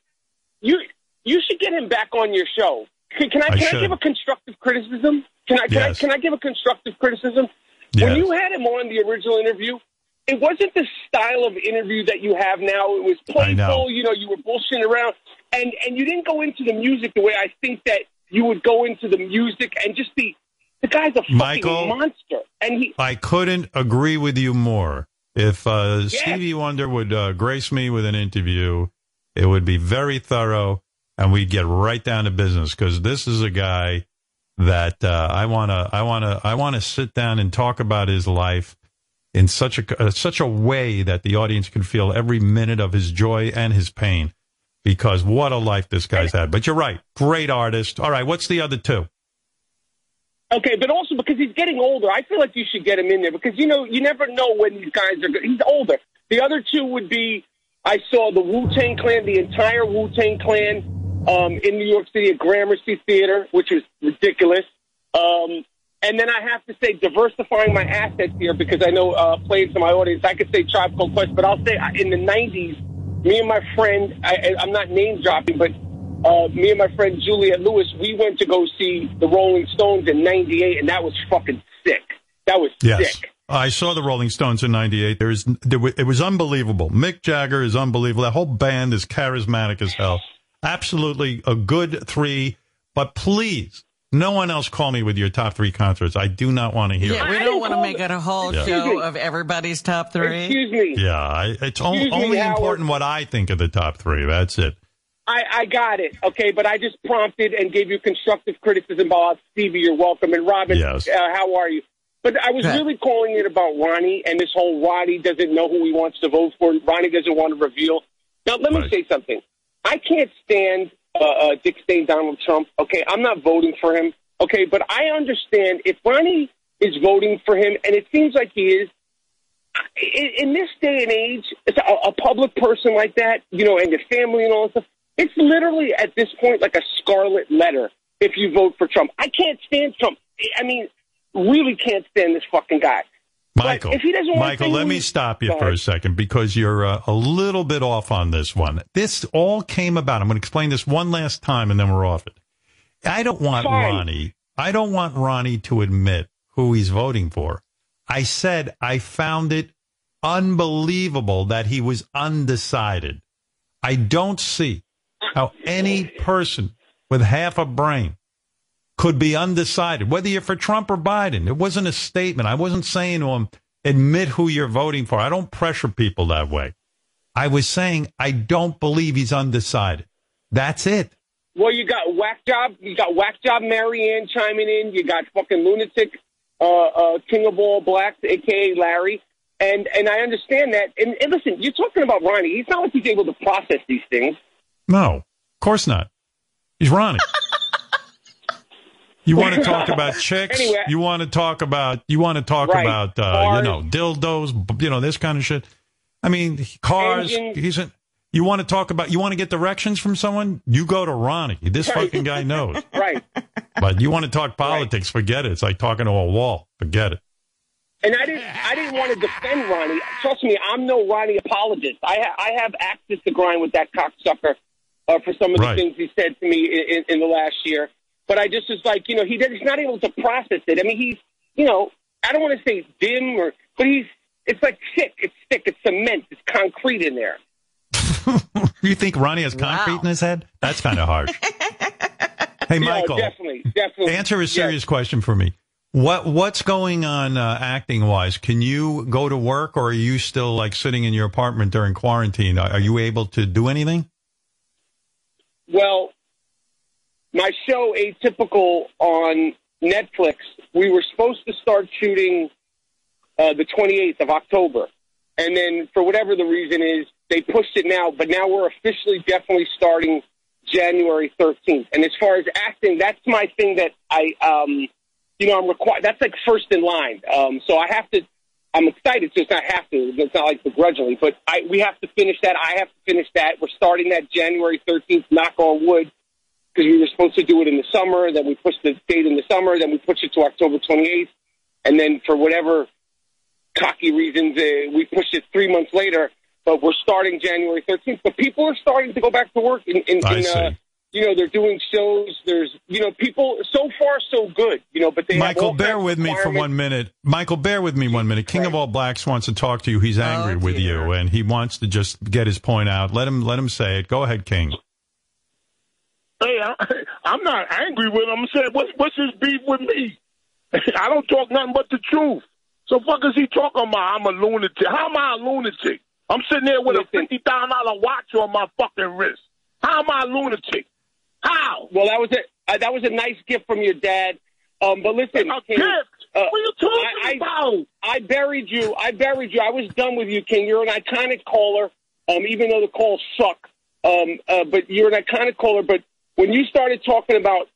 [0.61, 0.81] you
[1.25, 2.85] you should get him back on your show.
[3.17, 3.81] Can, can I I can I, should.
[3.81, 5.25] give a constructive criticism?
[5.49, 5.97] Can I can Yes.
[5.97, 7.47] I can I give a constructive criticism?
[7.95, 8.03] Yes.
[8.11, 9.79] When you had him on the original interview,
[10.27, 12.97] it wasn't the style of interview that you have now.
[12.97, 13.67] It was I know.
[13.67, 13.91] playful.
[13.91, 15.15] You know, you were bullshitting around,
[15.53, 18.63] and and you didn't go into the music the way I think that you would
[18.63, 20.37] go into the music and just be.
[20.83, 22.95] The guy's a fucking Michael, monster, and he.
[22.99, 25.09] I couldn't agree with you more.
[25.35, 26.21] If uh, Yes.
[26.21, 28.89] Stevie Wonder would uh, grace me with an interview,
[29.35, 30.83] it would be very thorough,
[31.19, 32.75] and we'd get right down to business.
[32.75, 34.07] Because this is a guy
[34.59, 38.77] that uh, I wanna, I wanna, I wanna sit down and talk about his life
[39.35, 42.92] in such a uh, such a way that the audience can feel every minute of
[42.92, 44.33] his joy and his pain.
[44.85, 46.51] Because what a life this guy's had.
[46.51, 47.99] But you're right, great artist.
[47.99, 49.09] All right, what's the other two?
[50.53, 53.23] Okay, but also because he's getting older, I feel like you should get him in
[53.23, 55.42] there because you know you never know when these guys are.
[55.42, 55.99] He's older.
[56.31, 57.44] The other two would be
[57.85, 62.07] I saw the Wu Tang Clan, the entire Wu Tang Clan, um, in New York
[62.12, 64.64] City at Gramercy Theater, which was ridiculous.
[65.14, 65.64] Um,
[66.05, 69.73] and then I have to say diversifying my assets here because I know uh, playing
[69.75, 70.23] to my audience.
[70.25, 73.49] I could say Tribe Called Quest, but I'll say uh, in the '90s, me and
[73.49, 75.71] my friend, I, I'm not name dropping, but
[76.29, 80.09] uh, me and my friend Juliette Lewis, we went to go see the Rolling Stones
[80.09, 82.03] in '98, and that was fucking sick.
[82.47, 83.14] That was Yes.
[83.19, 83.31] sick.
[83.49, 85.19] I saw the Rolling Stones in '98.
[85.19, 86.88] There is, there, wa- it was unbelievable.
[86.90, 88.23] Mick Jagger is unbelievable.
[88.25, 90.21] That whole band is charismatic as hell.
[90.62, 92.57] Absolutely a good three.
[92.95, 93.84] But please,
[94.14, 96.16] no one else call me with your top three concerts.
[96.16, 97.12] I do not want to hear.
[97.14, 97.31] Yeah, it.
[97.31, 98.64] we don't want to make it a whole Yeah.
[98.64, 100.44] show of everybody's top three.
[100.44, 100.94] Excuse me.
[100.96, 102.57] Yeah, I, it's on, Excuse me, only Howard.
[102.57, 104.24] important what I think of the top three.
[104.24, 104.74] That's it.
[105.27, 106.16] I, I got it.
[106.22, 109.81] Okay, but I just prompted and gave you constructive criticism about Stevie.
[109.81, 110.33] You're welcome.
[110.35, 111.09] And Robin, Yes.
[111.09, 111.83] uh, how are you?
[112.22, 115.85] But I was really calling it about Ronnie and this whole Ronnie doesn't know who
[115.85, 116.72] he wants to vote for.
[116.87, 118.00] Ronnie doesn't want to reveal.
[118.46, 118.90] Now, let me Right.
[118.90, 119.40] say something.
[119.85, 122.68] I can't stand uh, uh, Donald Trump.
[122.79, 124.12] Okay, I'm not voting for him.
[124.40, 126.50] Okay, but I understand if Ronnie
[126.81, 128.88] is voting for him, and it seems like he is,
[129.96, 133.90] in, in this day and age, a, a public person like that, you know, and
[133.90, 134.85] your family and all that stuff,
[135.16, 139.11] it's literally at this point like a scarlet letter if you vote for Trump.
[139.18, 140.18] I can't stand Trump.
[140.57, 140.88] I mean,
[141.35, 143.03] really can't stand this fucking guy.
[143.55, 146.85] But Michael, if he doesn't Michael, let me stop you for a second because you're
[146.85, 148.83] uh, a little bit off on this one.
[148.95, 150.23] This all came about.
[150.23, 152.40] I'm going to explain this one last time and then we're off it.
[153.05, 153.95] I don't want Fine.
[153.95, 154.35] Ronnie.
[154.57, 157.62] I don't want Ronnie to admit who he's voting for.
[158.09, 159.71] I said I found it
[160.23, 163.21] unbelievable that he was undecided.
[163.83, 164.83] I don't see
[165.35, 166.75] how any person
[167.11, 168.17] with half a brain
[168.96, 171.46] could be undecided, whether you're for Trump or Biden.
[171.46, 172.48] It wasn't a statement.
[172.48, 173.48] I wasn't saying to him,
[173.85, 175.18] admit who you're voting for.
[175.18, 176.74] I don't pressure people that way.
[177.35, 180.07] I was saying I don't believe he's undecided.
[180.52, 181.12] That's it.
[181.57, 184.92] Well, you got whack job, you got whack job Marianne chiming in.
[184.92, 186.18] You got fucking lunatic,
[186.61, 189.22] uh, uh, King of all blacks, aka Larry.
[189.61, 190.88] And and I understand that.
[190.98, 192.57] And, and listen, you're talking about Ronnie.
[192.57, 194.37] He's not like he's able to process these things.
[194.88, 195.24] No, of
[195.61, 196.09] course not.
[196.78, 197.20] He's Ronnie.
[199.25, 200.61] You want to talk about chicks?
[200.61, 200.85] Anyway.
[200.89, 202.83] you want to talk about you want to talk Right.
[202.83, 205.65] about uh, you know dildos, you know this kind of shit.
[206.23, 207.33] I mean, cars.
[207.33, 207.57] Engines.
[207.79, 207.91] He's
[208.33, 210.61] you want to talk about you want to get directions from someone?
[210.67, 211.59] You go to Ronnie.
[211.63, 212.05] This Right.
[212.07, 212.83] fucking guy knows.
[212.95, 213.23] Right.
[213.81, 215.09] But you want to talk politics?
[215.09, 215.53] Forget it.
[215.53, 216.69] It's like talking to a wall.
[216.79, 217.21] Forget it.
[218.03, 220.01] And I didn't, I didn't want to defend Ronnie.
[220.21, 221.97] Trust me, I'm no Ronnie apologist.
[222.03, 224.55] I, ha- I have access to grind with that cocksucker
[225.09, 225.77] uh, for some of the Right.
[225.79, 227.89] things he said to me in, in, in the last year.
[228.27, 230.79] But I just was like, you know, he he's not able to process it.
[230.79, 231.17] I mean, he's,
[231.55, 231.91] you know,
[232.25, 234.07] I don't want to say dim or, but he's,
[234.47, 235.13] it's like thick.
[235.19, 235.63] It's thick.
[235.67, 236.25] It's cement.
[236.31, 237.39] It's concrete in there.
[238.83, 240.01] You think Ronnie has concrete Wow.
[240.03, 240.47] in his head?
[240.61, 241.31] That's kind of harsh.
[242.69, 243.19] hey, Michael.
[243.19, 244.15] Yeah, definitely, definitely.
[244.15, 244.51] Answer a Yes.
[244.53, 245.55] serious question for me.
[245.93, 248.37] What what's going on uh, acting wise?
[248.37, 251.95] Can you go to work, or are you still like sitting in your apartment during
[251.95, 252.59] quarantine?
[252.59, 254.11] Are, are you able to do anything?
[255.73, 256.11] Well,
[257.35, 260.37] my show Atypical on Netflix,
[260.73, 262.49] we were supposed to start shooting
[263.38, 264.87] uh, the 28th of October.
[265.37, 269.18] And then for whatever the reason is, they pushed it now, but now we're officially
[269.27, 270.23] definitely starting
[270.73, 271.88] January 13th.
[271.92, 274.87] And as far as acting, that's my thing that I, um,
[275.40, 276.05] you know, I'm required.
[276.05, 277.20] That's like first in line.
[277.35, 278.20] Um, so I have to,
[278.73, 279.33] I'm excited.
[279.35, 279.97] So it's not have to.
[279.97, 282.55] It's not like begrudgingly, but I, we have to finish that.
[282.57, 283.57] I have to finish that.
[283.61, 286.12] We're starting that January 13th, knock on wood
[286.75, 288.33] because we were supposed to do it in the summer.
[288.33, 289.79] Then we pushed the date in the summer.
[289.79, 291.29] Then we pushed it to October 28th.
[291.85, 292.87] And then for whatever
[293.79, 296.31] cocky reasons, uh, we pushed it three months later.
[296.65, 298.21] But we're starting January 13th.
[298.25, 299.83] But people are starting to go back to work.
[299.87, 300.53] In, in, I in, see.
[300.53, 300.71] Uh,
[301.13, 302.37] you know, they're doing shows.
[302.45, 303.59] There's, you know, people.
[303.71, 304.83] So far, so good.
[304.93, 307.13] You know, but they Michael, all bear with me for one minute.
[307.23, 308.49] Michael, bear with me one minute.
[308.49, 310.01] King of all blacks wants to talk to you.
[310.01, 313.15] He's angry with you, and he wants to just get his point out.
[313.15, 314.09] Let him let him say it.
[314.09, 314.75] Go ahead, King.
[316.40, 316.75] Hey, I,
[317.25, 318.38] I'm not angry with him.
[318.38, 320.18] I'm saying, what's, what's his beef with me?
[320.73, 322.42] I don't talk nothing but the truth.
[322.87, 324.20] So fuck is he talking about?
[324.20, 324.87] I'm a lunatic.
[324.87, 326.01] How am I a lunatic?
[326.29, 329.40] I'm sitting there with a fifty thousand dollar watch on my fucking wrist.
[329.83, 330.87] How am I a lunatic?
[331.40, 331.88] How?
[331.92, 334.38] Well, that was a uh, that was a nice gift from your dad.
[334.83, 336.27] Um, but listen, A King, gift?
[336.35, 337.87] uh, what are you talking I- I- about?
[338.03, 338.94] I buried you.
[338.99, 339.61] I buried you.
[339.61, 340.66] I was done with you, King.
[340.66, 341.90] You're an iconic caller,
[342.29, 343.68] um, even though the calls suck.
[344.03, 345.83] Um, uh, but you're an iconic caller.
[345.83, 346.01] But
[346.37, 347.68] when you started talking about,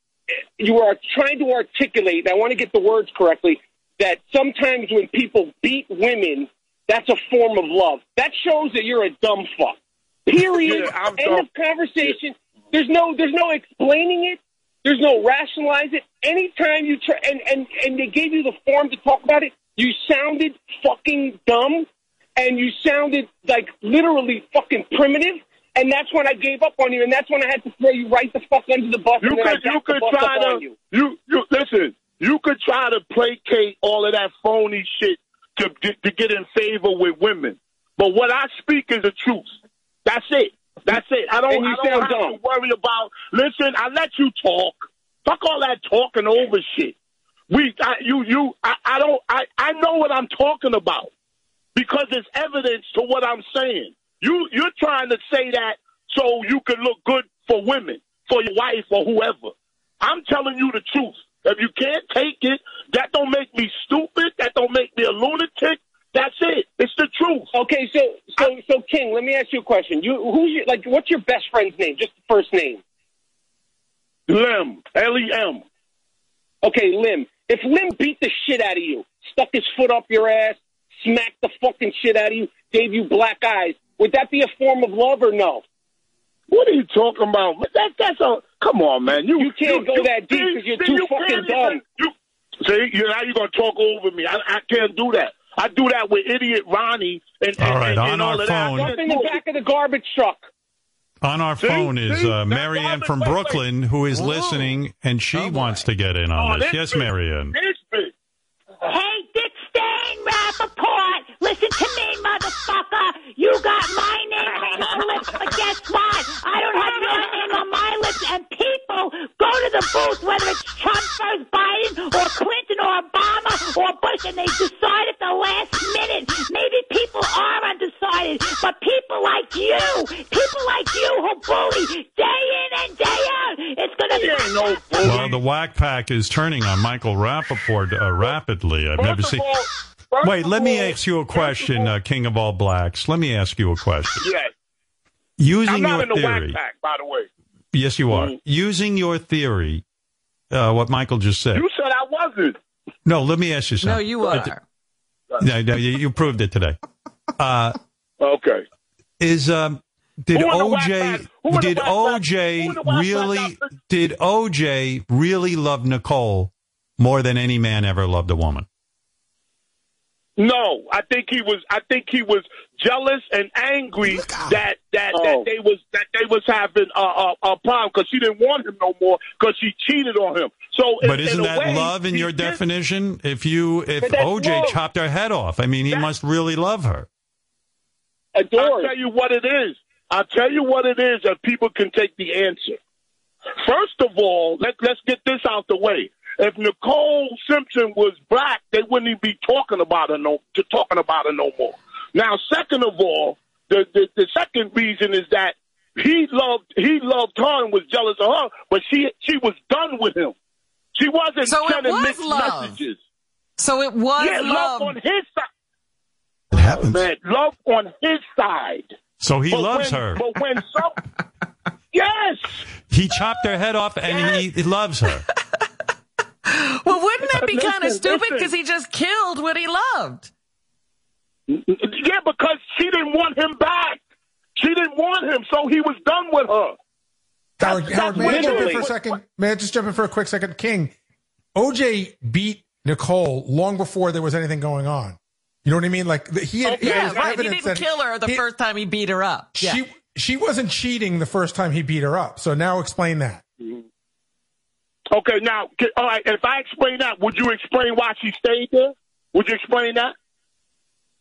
[0.57, 3.59] you were trying to articulate, and I want to get the words correctly,
[3.99, 6.49] that sometimes when people beat women,
[6.87, 7.99] that's a form of love.
[8.17, 9.77] That shows that you're a dumb fuck.
[10.25, 10.89] Period.
[10.93, 11.39] Yeah, End dumb.
[11.39, 12.35] of conversation.
[12.71, 14.39] There's no, there's no explaining it.
[14.83, 16.03] There's no rationalize it.
[16.23, 19.53] Anytime you try, and, and, and they gave you the form to talk about it,
[19.75, 21.85] you sounded fucking dumb
[22.35, 25.35] and you sounded like literally fucking primitive.
[25.79, 27.91] And that's when I gave up on you, and that's when I had to throw
[27.91, 29.21] you right the fuck under the bus.
[29.21, 30.77] You could, you could try to, you.
[30.91, 31.95] you, you, listen.
[32.19, 35.17] You could try to placate all of that phony shit
[35.59, 35.69] to
[36.03, 37.59] to get in favor with women,
[37.97, 39.45] but what I speak is the truth.
[40.03, 40.51] That's it.
[40.83, 41.27] That's it.
[41.31, 41.63] I don't.
[41.63, 42.33] You I don't have dumb.
[42.33, 43.11] to worry about.
[43.31, 44.75] Listen, I let you talk.
[45.25, 46.95] Fuck all that talking over shit.
[47.49, 48.53] We, I, you, you.
[48.61, 49.21] I, I don't.
[49.29, 51.13] I, I know what I'm talking about
[51.73, 53.93] because there's evidence to what I'm saying.
[54.21, 55.77] You, you're trying to say that
[56.09, 59.53] so you can look good for women, for your wife or whoever.
[60.01, 61.15] I'm telling you the truth.
[61.45, 62.59] If you can't take it,
[62.93, 64.33] that don't make me stupid.
[64.37, 65.79] That don't make me a lunatic.
[66.13, 66.65] That's it.
[66.77, 67.47] It's the truth.
[67.53, 68.01] Okay, so
[68.37, 70.01] so so King, let me ask you a question.
[70.03, 71.97] You who's your, like what's your best friend's name?
[71.97, 72.81] Just the first name.
[74.27, 75.61] Lem, L E M.
[76.63, 77.25] Okay, Lem.
[77.47, 80.55] If Lem beat the shit out of you, stuck his foot up your ass,
[81.03, 84.47] smacked the fucking shit out of you, gave you black eyes, would that be a
[84.57, 85.61] form of love or no?
[86.47, 87.55] What are you talking about?
[87.73, 89.25] That, that's a come on, man.
[89.27, 91.81] You You can't go that deep 'cause you're too you fucking dumb.
[91.99, 92.11] you,
[92.65, 94.25] see, you now you're gonna talk over me.
[94.27, 95.33] I, I can't do that.
[95.57, 98.41] I do that with idiot Ronnie and, and, All right, and, on and all our
[98.41, 98.67] of that.
[98.69, 100.37] phone- I in the back of the garbage truck.
[101.21, 101.67] On our See?
[101.67, 103.33] phone is uh, Marianne from Wait, wait.
[103.33, 104.27] Brooklyn, who is Whoa.
[104.27, 106.71] listening, and she Oh, wants to get in Oh, on this.
[106.71, 106.99] this Yes, bitch.
[106.99, 107.51] Marianne.
[107.51, 108.13] This bitch.
[108.81, 111.88] Hey, Dick Stain, Rappaport, listen to
[112.79, 113.19] sucker.
[113.35, 116.23] You got my name on your lips, but guess what?
[116.43, 118.23] I don't have your name on my lips.
[118.31, 119.03] And people
[119.37, 124.25] go to the booth, whether it's Trump versus Biden or Clinton or Obama or Bush,
[124.25, 126.29] and they decide at the last minute.
[126.51, 131.85] Maybe people are undecided, but people like you, people like you who bully
[132.17, 134.29] day in and day out, it's going to be.
[134.53, 138.89] No well, the Whack Pack is turning on Michael Rappaport uh, rapidly.
[138.89, 139.39] I've never seen.
[139.41, 139.63] All,
[140.11, 143.07] first Wait, of let me ask you a question, all- uh, King of all blacks.
[143.07, 144.31] Let me ask you a question.
[144.33, 144.39] Yeah,
[145.37, 147.21] Using I'm not your in the whack theory, pack, by the way.
[147.73, 148.27] yes, you are.
[148.27, 148.41] Mm.
[148.43, 149.85] Using your theory,
[150.51, 151.57] uh, what Michael just said.
[151.57, 152.57] You said I wasn't.
[153.05, 153.95] No, let me ask you something.
[153.95, 154.63] No, you are.
[155.41, 156.77] No, no, you, you proved it today.
[157.37, 157.71] Uh,
[158.19, 158.65] Okay.
[159.19, 159.81] is um,
[160.21, 161.21] did Who in the whack OJ pack?
[161.43, 161.93] Who in the did whack pack?
[161.93, 166.51] Who in OJ the whack pack really did OJ really love Nicole
[166.97, 168.65] more than any man ever loved a woman?
[170.39, 171.57] No, I think he was.
[171.69, 172.43] I think he was
[172.81, 174.15] jealous and angry
[174.51, 175.23] that that Oh.
[175.23, 178.65] that they was that they was having a a, a problem because she didn't want
[178.65, 180.49] him no more because she cheated on him.
[180.79, 183.19] So, But in, isn't in that way, love in your did- definition?
[183.25, 184.67] If you if OJ love.
[184.69, 187.09] chopped her head off, I mean, he That- must really love her.
[188.33, 188.81] I'll Adore.
[188.81, 189.75] tell you what it is.
[190.09, 192.77] I'll tell you what it is that people can take the answer.
[193.67, 196.11] First of all, let, let's get this out the way.
[196.41, 200.97] If Nicole Simpson was black, they wouldn't even be talking about her no to talking
[200.97, 201.75] about her no more.
[202.13, 203.37] Now, second of all,
[203.69, 205.55] the, the the second reason is that
[205.97, 209.97] he loved he loved her and was jealous of her, but she she was done
[209.99, 210.31] with him.
[210.99, 212.61] She wasn't So it sending was mixed love.
[212.61, 212.97] messages.
[213.57, 214.81] So it was yeah, love love.
[214.83, 215.03] on his
[215.35, 216.53] side.
[216.53, 216.93] It happens.
[216.93, 218.95] Man, love on his side.
[219.17, 220.15] So he But loves when- her.
[220.15, 222.37] But when some, yes,
[222.89, 225.21] He chopped her head off, and he, he loves her.
[226.85, 230.31] Well, wouldn't that be kind of stupid because he just killed what he loved?
[231.47, 233.99] yeah, because she didn't want him back.
[234.55, 236.75] She didn't want him, so he was done with her.
[237.59, 239.23] Howard, That's- Howard, that's may I jump in for a second?
[239.37, 240.57] May I just jump in for a quick second?
[240.57, 240.91] King,
[241.57, 245.17] OJ beat Nicole long before there was anything going on.
[245.65, 246.07] You know what I mean?
[246.07, 247.37] Like he had, he Yeah, right.
[247.39, 249.51] He didn't kill her the he- first time he beat her up.
[249.59, 249.73] Yeah.
[249.73, 249.85] She
[250.15, 252.39] she wasn't cheating the first time he beat her up.
[252.39, 253.43] So now explain that.
[253.61, 253.81] Mm-hmm.
[255.11, 256.21] Okay, now, all right.
[256.25, 258.93] If I explain that, would you explain why she stayed there?
[259.33, 260.15] Would you explain that?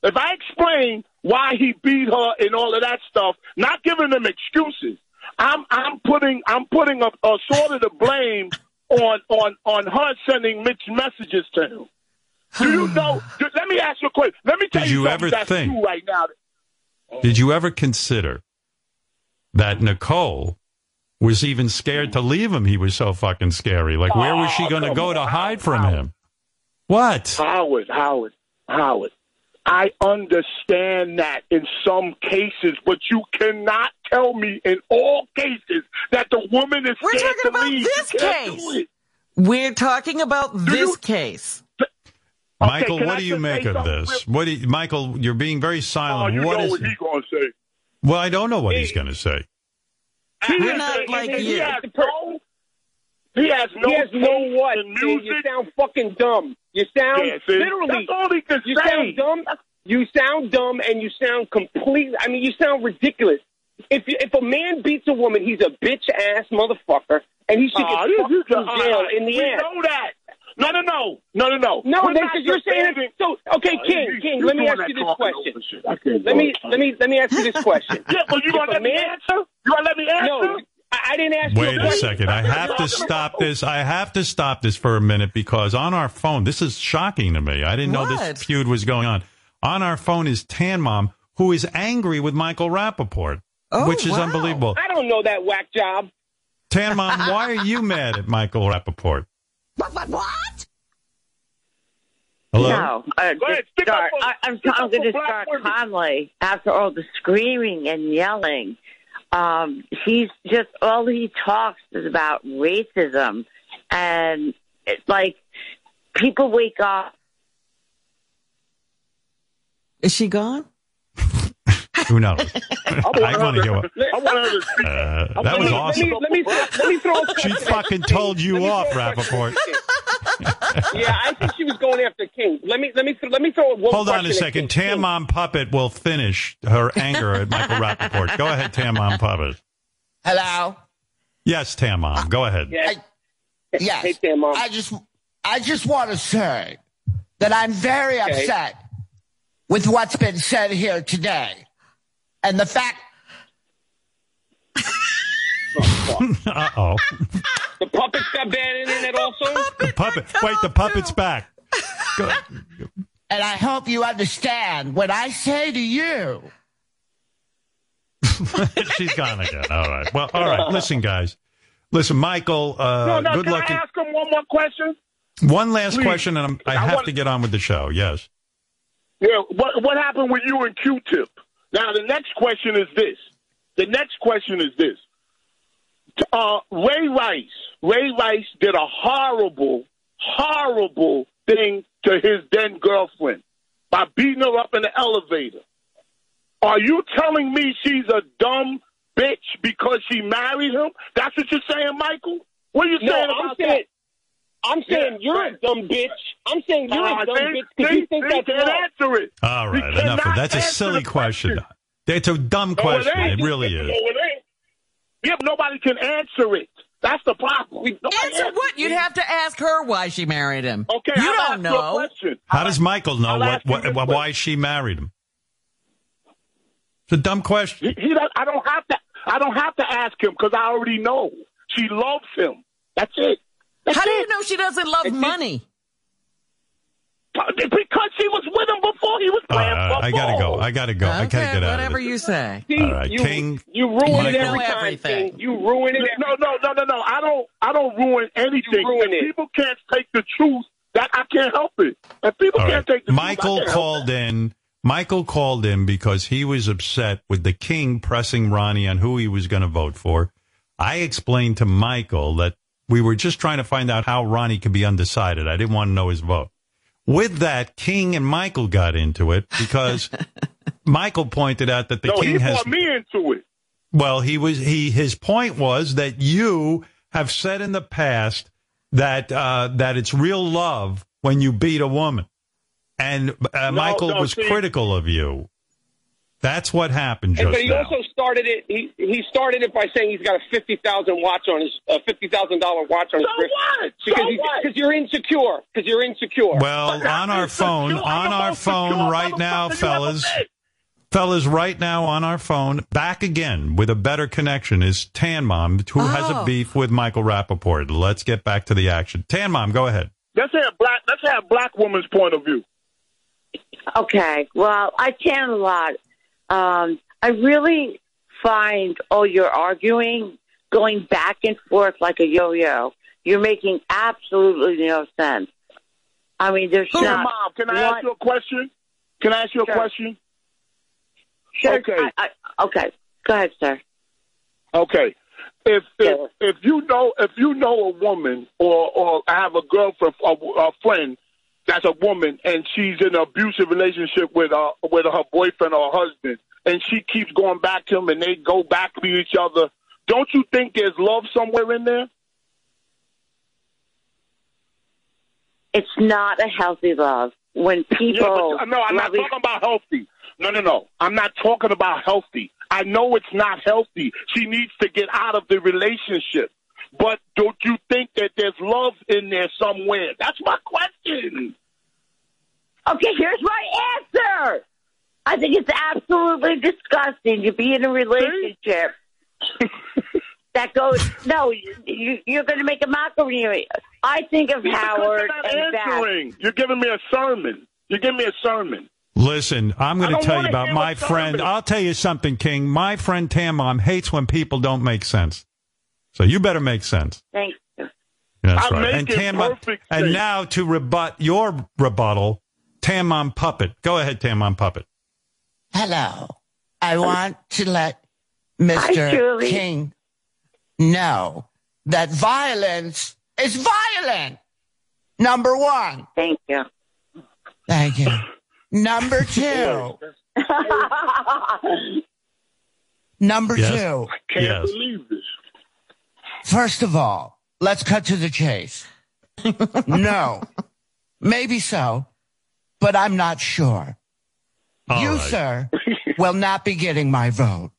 [0.03, 4.27] If I explain why he beat her and all of that stuff, not giving them
[4.27, 4.99] excuses,
[5.39, 8.51] I'm I'm putting I'm putting a, a sort of the blame
[8.91, 11.85] on on on her sending mixed messages to him.
[12.61, 13.23] Do you know?
[13.39, 14.35] do- let me ask you a question.
[14.45, 16.27] Let me tell Did you, you something ever think- right now.
[17.23, 18.43] Did you ever consider
[19.55, 20.59] that Nicole
[21.21, 22.65] was even scared to leave him?
[22.65, 23.97] He was so fucking scary.
[23.97, 26.13] Like, where was she Oh, going to go to hide from him?
[26.87, 27.35] What?
[27.39, 28.33] Howard, Howard,
[28.69, 29.11] Howard.
[29.67, 36.29] I understand that in some cases, but you cannot tell me in all cases that
[36.31, 37.85] the woman is We're scared talking to about leave.
[37.85, 38.65] this You can't case.
[38.77, 38.89] it.
[39.37, 41.63] We're talking about this you- case.
[42.61, 44.27] Michael, can what I do you just make say of something this?
[44.27, 46.35] What do you, Michael, you're being very Oh, silent.
[46.35, 47.53] you what know is what he gonna say?
[48.03, 49.45] Well, I don't know what he's going to say.
[50.49, 51.61] We're not a- like he you.
[51.61, 52.41] Has no,
[53.35, 53.89] he has no.
[53.89, 54.79] He has no what?
[54.79, 55.25] in dude.
[55.25, 56.57] You sound fucking dumb.
[56.73, 57.89] You sound Yeah, literally.
[57.89, 58.89] That's all he can You say.
[58.89, 59.45] sound dumb.
[59.85, 62.15] You sound dumb, and you sound complete.
[62.21, 63.39] I mean, you sound ridiculous.
[63.91, 67.69] If you, if a man beats a woman, he's a bitch ass motherfucker, and he
[67.69, 69.47] should get you- fucked in jail right, in the end.
[69.47, 69.61] we ass.
[69.63, 70.11] know that.
[70.59, 71.83] No, no, no, no, no, no.
[71.85, 73.37] No, We're because not you're saying defending- so.
[73.57, 74.39] Okay, Oh, King, you- King.
[74.41, 75.53] you Let me ask you this question.
[75.53, 75.85] over shit.
[75.89, 78.05] I can't Let me let me let me ask you this question.
[78.11, 79.45] Yeah, well, you If gonna a let me answer?
[79.65, 80.27] You gonna let me answer?
[80.27, 82.09] No, I, I didn't ask you Wait a a question.
[82.09, 82.31] second.
[82.31, 83.63] I have to stop this.
[83.63, 87.35] I have to stop this for a minute because on our phone, this is shocking
[87.35, 87.63] to me.
[87.63, 89.23] I didn't know this feud was going on.
[89.63, 94.13] On our phone is Tan Mom, who is angry with Michael Rappaport, Oh, which is
[94.13, 94.23] wow.
[94.23, 94.75] unbelievable.
[94.83, 96.09] I don't know that whack job.
[96.71, 99.27] Tan Mom, why are you mad at Michael Rappaport?
[99.79, 100.67] What, what, what?
[102.53, 102.69] Hello?
[102.69, 104.13] No, uh, Go ahead, just stick up start.
[104.21, 105.63] I, I'm, stick I'm up going to start women.
[105.63, 108.77] calmly after all the screaming and yelling.
[109.31, 113.45] Um, he's just all he talks is about racism,
[113.91, 114.55] and
[114.87, 115.37] it's like
[116.15, 117.15] people wake up.
[120.01, 120.65] Is she gone?
[122.09, 122.39] Who knows?
[122.87, 123.03] I
[123.35, 123.91] I want to hear what.
[123.97, 124.87] I want to speak.
[124.87, 126.11] Uh, that was awesome.
[126.11, 127.15] Let me, let me, let me throw.
[127.39, 129.55] She fucking told you off, throw Rappaport.
[130.95, 132.61] yeah, I think she was going after King.
[132.63, 134.71] Let me let me let me throw one Hold on a second.
[134.71, 138.37] Tan Mom Puppet will finish her anger at Michael Rappaport.
[138.39, 139.61] Go ahead, Tan Mom Puppet.
[140.25, 140.77] Hello.
[141.45, 142.29] Yes, Tan Mom.
[142.29, 142.69] Go ahead.
[142.71, 142.93] Yeah.
[143.79, 144.03] Yes.
[144.03, 144.55] Hey, Tam, Mom.
[144.57, 144.93] I just,
[145.45, 146.79] I just want to say
[147.39, 148.43] that I'm very Okay.
[148.43, 148.77] upset
[149.69, 151.65] with what's been said here today,
[152.43, 152.99] and the fact.
[156.47, 156.97] Uh oh.
[157.81, 159.45] The puppets got bad it also.
[159.79, 160.27] The puppet.
[160.43, 161.49] Wait, the puppet's back.
[162.17, 162.31] Go-
[163.31, 166.43] And I hope you understand when I say to you
[168.97, 169.65] She's gone again.
[169.71, 170.13] All right.
[170.13, 170.69] Well, all right.
[170.73, 171.37] Listen, guys.
[171.93, 172.75] Listen, Michael.
[172.79, 173.35] Uh, no, no.
[173.35, 173.71] good Can luck.
[173.71, 174.97] I ask him one more question?
[175.43, 176.05] One last Please.
[176.05, 177.91] question, and I'm, I I have want- to get on with the show.
[177.91, 178.29] Yes.
[179.21, 179.39] Yeah.
[179.51, 181.29] What What happened with you and Q-Tip?
[181.73, 183.17] Now the next question is this.
[183.77, 184.97] The next question is this.
[186.33, 187.45] Uh, Ray Rice.
[187.83, 189.85] Ray Rice did a horrible,
[190.19, 193.43] horrible thing to his then girlfriend
[193.91, 195.61] by beating her up in the elevator.
[196.61, 198.81] Are you telling me she's a dumb
[199.17, 200.91] bitch because she married him?
[201.15, 202.41] That's what you're saying, Michael?
[202.73, 203.87] What are you No, saying I'm about saying- that?
[204.65, 205.55] I'm saying Yeah, you're right.
[205.55, 206.09] a dumb bitch.
[206.47, 208.69] I'm saying you're Uh, a dumb see, bitch because you think see, that's can't
[209.01, 209.33] answer it.
[209.43, 209.95] All right.
[209.95, 211.59] You Enough of cannot That's a silly question.
[211.59, 211.75] question.
[212.07, 213.13] It's a dumb No, question.
[213.17, 213.41] ain't.
[213.41, 213.89] It really No, is.
[213.91, 214.43] it ain't.
[215.25, 216.69] Yeah, but nobody can answer it.
[217.01, 217.85] That's the problem.
[218.03, 218.79] Nobody Answer what?
[218.79, 220.87] You'd have to ask her why she married him.
[220.89, 221.93] Okay, you I'll don't ask know.
[221.93, 222.39] question.
[222.47, 225.13] How does Michael know I'll what, what, this why she married him?
[227.07, 227.95] It's a dumb question.
[227.97, 228.99] He, he I don't have to.
[229.27, 231.31] I don't have to ask him because I already know
[231.77, 232.65] she loves him.
[232.97, 233.39] That's it.
[233.85, 234.21] That's How do it.
[234.21, 235.63] you know she doesn't love money?
[237.35, 240.05] Because she was with him before he was All playing right, football.
[240.05, 240.55] I gotta go.
[240.59, 241.07] I gotta go.
[241.09, 242.09] I Okay, can't get out whatever of it.
[242.09, 242.65] you say.
[242.69, 244.27] See, All right, you, King, you ruin Michael.
[244.27, 244.77] it every You know time.
[244.79, 245.31] everything.
[245.31, 245.41] King.
[245.41, 246.03] You ruin it.
[246.19, 247.01] No, no, no, no, no.
[247.03, 247.47] I don't.
[247.63, 248.85] I don't ruin anything.
[248.85, 249.27] ruin if it.
[249.27, 251.97] people can't take the truth, that I can't help it.
[252.25, 252.97] If people All can't right.
[252.97, 254.55] take the truth, Michael can't called in.
[254.83, 259.29] Michael called in because he was upset with the king pressing Ronnie on who he
[259.29, 260.33] was going to vote for.
[260.79, 262.55] I explained to Michael that
[262.89, 265.47] we were just trying to find out how Ronnie could be undecided.
[265.49, 266.51] I didn't want to know his vote.
[267.07, 270.11] With that, King and Michael got into it because
[270.85, 273.45] Michael pointed out that the No, he king has brought me into it.
[273.93, 278.51] well, he was he his point was that you have said in the past
[278.93, 282.27] that uh, that it's real love when you beat a woman,
[282.99, 285.49] and uh, Michael no, was see- critical of you.
[286.41, 287.79] That's what happened And, just but he now.
[287.85, 288.65] also started it.
[288.69, 291.99] He he started it by saying he's got a fifty thousand watch on his uh,
[292.07, 293.93] fifty thousand dollar watch on his So wrist what?
[294.05, 294.63] because so what?
[294.63, 296.57] because you're insecure because you're insecure.
[296.61, 298.05] well, on our phone, Secure.
[298.05, 300.25] on I'm our phone secure right now, motherfucker you fellas.
[301.11, 305.79] Fellas, right now on our phone, back again with a better connection is Tan Mom,
[305.93, 306.45] who has a Oh.
[306.45, 307.91] beef with Michael Rappaport.
[307.91, 309.25] Let's get back to the action.
[309.27, 310.11] Tan Mom, go ahead.
[310.35, 311.01] Let's have black.
[311.09, 312.63] Let's have black woman's point of view.
[313.97, 314.49] Okay.
[314.55, 315.93] Well, I tan a lot.
[316.51, 318.01] Um, I really
[318.43, 320.39] find all your arguing
[320.71, 322.93] going back and forth like a yo-yo.
[323.25, 325.51] You're making absolutely no sense.
[326.41, 328.71] I mean, there's Here, not mom, can I one- ask you a question?
[329.21, 329.75] Can I ask you a Sure.
[329.75, 330.17] question?
[331.55, 331.97] Sure, Okay.
[332.17, 332.29] I,
[332.59, 332.93] I, okay.
[333.27, 333.81] Go ahead, sir.
[334.75, 335.15] Okay.
[335.67, 340.15] If if if you know if you know a woman or or have a girlfriend
[340.25, 341.17] a, a friend
[341.67, 345.91] that's a woman and she's in an abusive relationship with uh with her boyfriend or
[345.93, 349.71] husband and she keeps going back to him and they go back to each other,
[350.07, 352.09] don't you think there's love somewhere in there?
[355.75, 358.53] It's not a healthy love when people.
[358.53, 360.09] Yeah, but, no, I'm not each- talking about healthy.
[360.39, 360.89] No, no, no.
[361.01, 362.53] I'm not talking about healthy.
[362.71, 364.13] I know it's not healthy.
[364.35, 366.53] She needs to get out of the relationship.
[366.99, 370.13] But don't you think that there's love in there somewhere?
[370.19, 371.55] That's my question.
[372.89, 373.63] Okay, here's my
[374.15, 374.65] answer.
[375.31, 378.93] I think it's absolutely disgusting to be in a relationship
[380.55, 380.99] that goes.
[381.27, 383.67] No, you, you're going to make a mockery of me.
[384.03, 385.93] I think of Because Howard you're and not Beth.
[385.93, 386.37] answering.
[386.39, 387.67] You're giving me a sermon.
[387.91, 388.89] You're giving me a sermon.
[389.17, 391.37] Listen, I'm going to tell you about my friend.
[391.37, 391.47] coming.
[391.47, 392.67] I'll tell you something, King.
[392.67, 395.45] My friend Tan Mom hates when people don't make sense.
[396.15, 397.23] So you better make sense.
[397.35, 397.89] Thank you.
[398.43, 398.95] That's I'm right.
[398.95, 402.41] And making Tan Mom, perfect and now to rebut your rebuttal,
[402.81, 403.73] Tan Mom Puppet.
[403.83, 404.87] Go ahead, Tan Mom Puppet.
[405.73, 406.29] Hello.
[406.81, 408.03] I want to let
[408.61, 409.11] Mr.
[409.11, 409.51] Julie.
[409.51, 409.93] King
[410.79, 411.47] know
[411.87, 414.39] that violence is violent.
[415.19, 416.07] Number one.
[416.15, 416.65] Thank you.
[417.69, 418.09] Thank you.
[418.71, 419.99] Number two.
[423.21, 423.71] Number Yes.
[423.73, 424.07] two.
[424.31, 424.71] Can't Yes.
[424.71, 425.25] believe this.
[426.45, 428.87] First of all, let's cut to the chase.
[429.87, 430.43] no.
[431.21, 432.07] Maybe so,
[432.81, 433.98] but I'm not sure.
[434.91, 435.21] All you, right.
[435.21, 435.71] sir,
[436.19, 437.71] will not be getting my vote.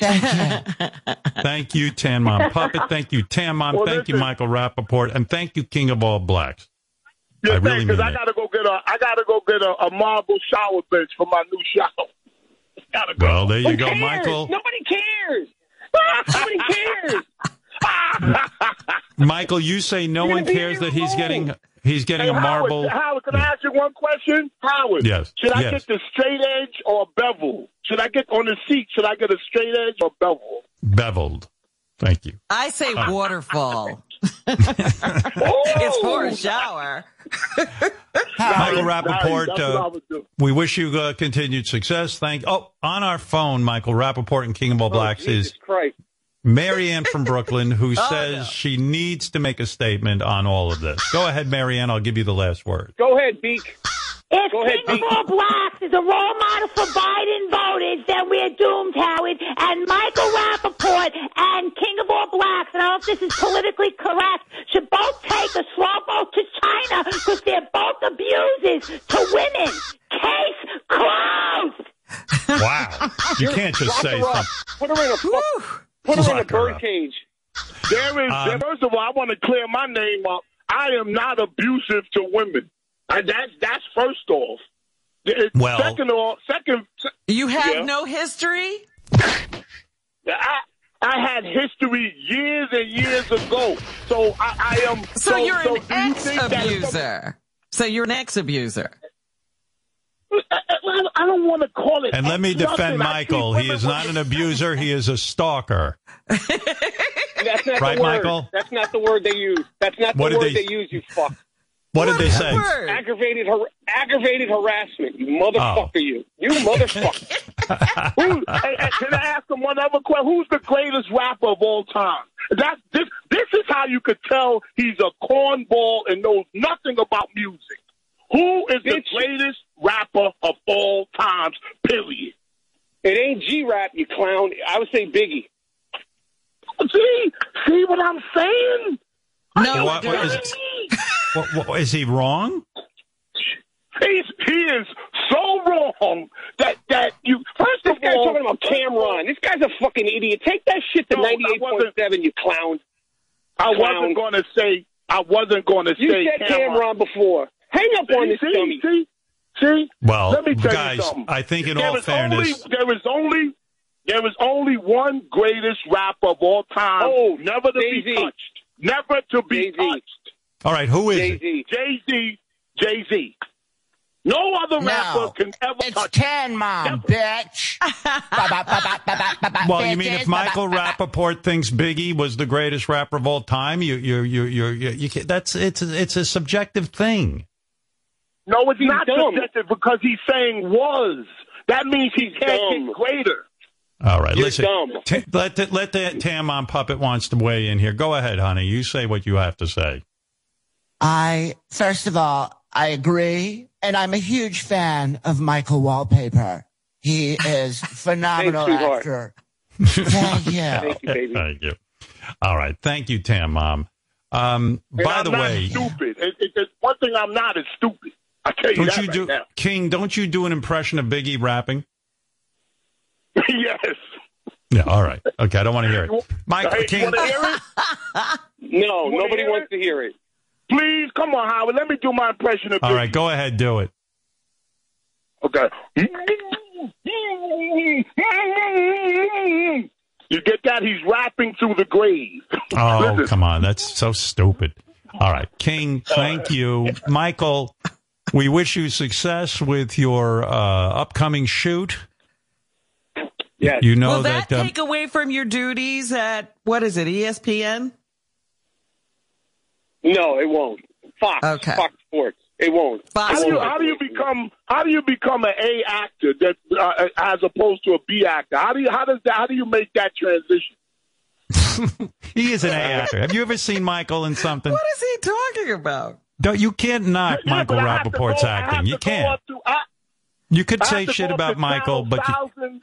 [0.00, 0.86] Thank you.
[1.42, 2.82] Thank you, Tan Mom Puppet.
[2.88, 3.76] Thank you, Tan Mom.
[3.76, 4.20] Well, thank you, listen.
[4.26, 5.14] Michael Rappaport.
[5.14, 6.68] And thank you, King of All Blacks.
[7.44, 9.74] Yeah, I really because mean I gotta go get a I gotta go get a,
[9.86, 12.08] a marble shower bench for my new shower.
[12.92, 13.26] Gotta go.
[13.26, 14.00] Well, there you Who go, cares?
[14.00, 14.48] Michael.
[14.48, 15.48] Nobody cares.
[15.94, 17.22] Ah, nobody cares.
[17.84, 19.00] Ah.
[19.18, 21.18] Michael, you say no You're one cares that he's room.
[21.18, 22.88] getting he's getting Hey, a marble.
[22.88, 24.50] Howard, Howard, can I ask you one question?
[24.60, 25.06] Howard.
[25.06, 25.70] Yes, Should I yes.
[25.72, 27.68] get the straight edge or bevel?
[27.84, 28.88] Should I get on the seat?
[28.94, 30.62] Should I get a straight edge or bevel?
[30.82, 31.48] Beveled.
[31.98, 32.34] Thank you.
[32.50, 34.02] I say waterfall.
[34.46, 37.04] it's for a shower.
[38.38, 40.26] Michael Rappaport, uh, I would do.
[40.38, 42.18] we wish you uh, continued success.
[42.18, 42.44] Thank.
[42.46, 45.96] Oh, on our phone, Michael Rappaport and King of All Blacks is Christ.
[46.44, 48.44] Marianne from Brooklyn, who Oh, says no.
[48.44, 51.00] she needs to make a statement on all of this.
[51.12, 51.90] Go ahead, Marianne.
[51.90, 52.94] I'll give you the last word.
[52.98, 53.76] Go ahead, Beak.
[54.34, 58.30] If Go ahead, King of all blacks is a role model for Biden voters, then
[58.30, 59.36] we're doomed, Howard.
[59.58, 63.38] And Michael Rappaport and King of all blacks, and I don't know if this is
[63.38, 69.26] politically correct, should both take a slow boat to China because they're both abusers to
[69.34, 69.74] women.
[70.10, 71.88] Case closed.
[72.48, 73.10] Wow.
[73.38, 74.46] You can't just say her up.
[74.46, 74.88] something.
[74.88, 75.81] Put her in a fuck,
[76.16, 77.14] put her in a Lock her bird cage.
[77.90, 80.40] There is, Um, first of all, I want to clear my name up.
[80.68, 82.70] I am not abusive to women.
[83.08, 84.60] Uh, that's that's first off.
[85.54, 87.82] Well- second off, second, se- You have Yeah.
[87.82, 88.78] no history?
[90.26, 90.60] I
[91.04, 93.76] I had history years and years ago,
[94.08, 95.04] so I, I am.
[95.16, 97.38] So, you're so an ex think that if abuser.
[97.72, 98.90] So you're an ex abuser.
[100.32, 102.14] Some- I, I- I don't want to call it.
[102.14, 103.54] And let me defend Michael.
[103.54, 104.74] He is not an abuser.
[104.76, 105.96] He is a stalker.
[106.28, 108.16] That's not Right, the word.
[108.16, 108.48] Michael?
[108.52, 109.64] That's not the word they use.
[109.80, 110.88] That's not the What did word they- they, use.
[110.90, 111.34] You fuck.
[111.94, 112.54] What did they say?
[112.54, 112.88] Word.
[112.88, 115.18] Aggravated, har- aggravated harassment.
[115.18, 115.90] You motherfucker.
[115.94, 115.98] Oh.
[115.98, 116.24] You.
[116.38, 118.12] You motherfucker.
[118.16, 120.26] Who, and, and can I ask him one other question?
[120.26, 122.24] Who's the greatest rapper of all time?
[122.52, 127.28] That this this is how you could tell he's a cornball and knows nothing about
[127.36, 127.60] music.
[128.32, 129.04] Who is the Bitch.
[129.14, 131.56] greatest rapper of all times?
[131.86, 132.34] Period.
[133.04, 134.50] it ain't G rap, you clown.
[134.66, 135.46] I would say Biggie.
[136.92, 137.32] See,
[137.68, 138.98] see what I'm saying?
[139.58, 140.40] No, What- what dude.
[140.40, 140.56] is-
[141.34, 142.64] What, what, is he wrong?
[144.00, 144.86] He's he is
[145.30, 146.28] so wrong
[146.58, 149.26] that that you first This of guy's all talking about Cam'ron.
[149.26, 150.42] This guy's a fucking idiot.
[150.46, 152.80] Take that shit to No, 98.7, you clown.
[153.58, 153.78] I clown.
[153.78, 156.02] wasn't going to say I wasn't going to say.
[156.02, 157.48] You say said Cam'ron before.
[157.72, 158.80] Hang up on this see, dummy.
[158.82, 159.08] See,
[159.60, 159.88] see.
[160.02, 161.24] Well, Let me tell guys, you something.
[161.28, 163.54] I think in There all fairness, only, there is only
[164.06, 168.14] there is only one greatest rapper of all time, Oh, never to be Jay-Z.
[168.16, 169.76] touched, never to be Jay-Z.
[169.76, 170.30] touched.
[170.64, 171.40] all right, who is Jay it?
[171.40, 171.64] Z.
[171.72, 172.38] Jay Z,
[172.80, 173.36] Jay Z.
[174.24, 176.12] No other rapper No, can ever it's touch.
[176.12, 177.78] Tan Mom, bitch.
[179.68, 183.82] Well, you mean if Michael Rappaport thinks Biggie was the greatest rapper of all time,
[183.82, 187.46] you you you you you, you can, that's it's it's a subjective thing.
[188.46, 189.34] No, it's He's not dumb.
[189.34, 191.24] subjective because he's saying was.
[191.68, 192.86] That means he can't dumb.
[192.86, 193.44] get greater.
[194.04, 194.64] All right, You're listen.
[194.64, 194.90] dumb.
[195.04, 197.92] T- let the, let the Tan Mom puppet wants to weigh in here.
[197.92, 198.64] Go ahead, honey.
[198.64, 200.02] You say what you have to say.
[201.00, 203.68] I, first of all, I agree.
[203.80, 206.64] And I'm a huge fan of Michael Wallpaper.
[207.00, 209.34] He is phenomenal Thanks, actor.
[209.82, 210.52] Thank you.
[210.60, 211.32] Thank you, baby.
[211.34, 211.72] Thank you.
[212.40, 213.88] All right, thank you, Tan Mom.
[214.30, 216.16] Um, And by I'm the not way, stupid.
[216.18, 218.12] It, it, it, one thing I'm not is stupid.
[218.44, 219.42] I tell you don't that you right do now.
[219.56, 219.88] King?
[219.88, 221.84] Don't you do an impression of Biggie rapping?
[223.48, 223.78] yes.
[224.70, 224.82] Yeah.
[224.82, 225.20] All right.
[225.38, 225.58] Okay.
[225.58, 226.10] I don't want to hear it.
[226.46, 227.00] Michael Hey, King.
[227.00, 227.60] hear it?
[228.64, 230.14] No, wanna nobody hear wants to hear it.
[230.70, 231.74] Please, come on, Howard.
[231.76, 232.96] Let me do my impression of All Biggie.
[232.96, 233.12] right.
[233.12, 233.56] Go ahead.
[233.58, 233.90] Do it.
[235.44, 235.68] Okay.
[240.30, 240.82] You get that?
[240.82, 242.40] He's rapping through the grave.
[242.74, 243.26] Oh, Listen.
[243.26, 243.62] come on.
[243.62, 244.72] That's so stupid.
[245.20, 245.48] All right.
[245.58, 246.88] King, thank you.
[247.06, 247.76] Michael,
[248.32, 251.98] we wish you success with your uh, upcoming shoot.
[253.58, 253.80] Yes.
[253.82, 254.60] You know Will that, that.
[254.60, 257.92] um, take away from your duties at, what is it, ESPN?
[260.02, 260.80] No, it won't.
[261.20, 261.46] Fox.
[261.46, 261.76] Okay.
[261.76, 262.38] Fox Sports.
[262.58, 263.08] It won't.
[263.12, 266.34] Fox How do you how do you become how do you become an A actor
[266.40, 268.56] that uh, as opposed to a B actor?
[268.56, 270.76] How do you how does that how do you make that transition?
[272.34, 273.20] he is an A actor.
[273.20, 274.72] Have you ever seen Michael in something?
[274.72, 276.21] What is he talking about?
[276.40, 278.86] Don't, you can't knock Yeah, Michael but I have to Rappaport's go- acting.
[278.86, 279.40] You can't.
[279.48, 279.82] to- I-
[280.50, 282.80] You could I say shit about Michael, but you,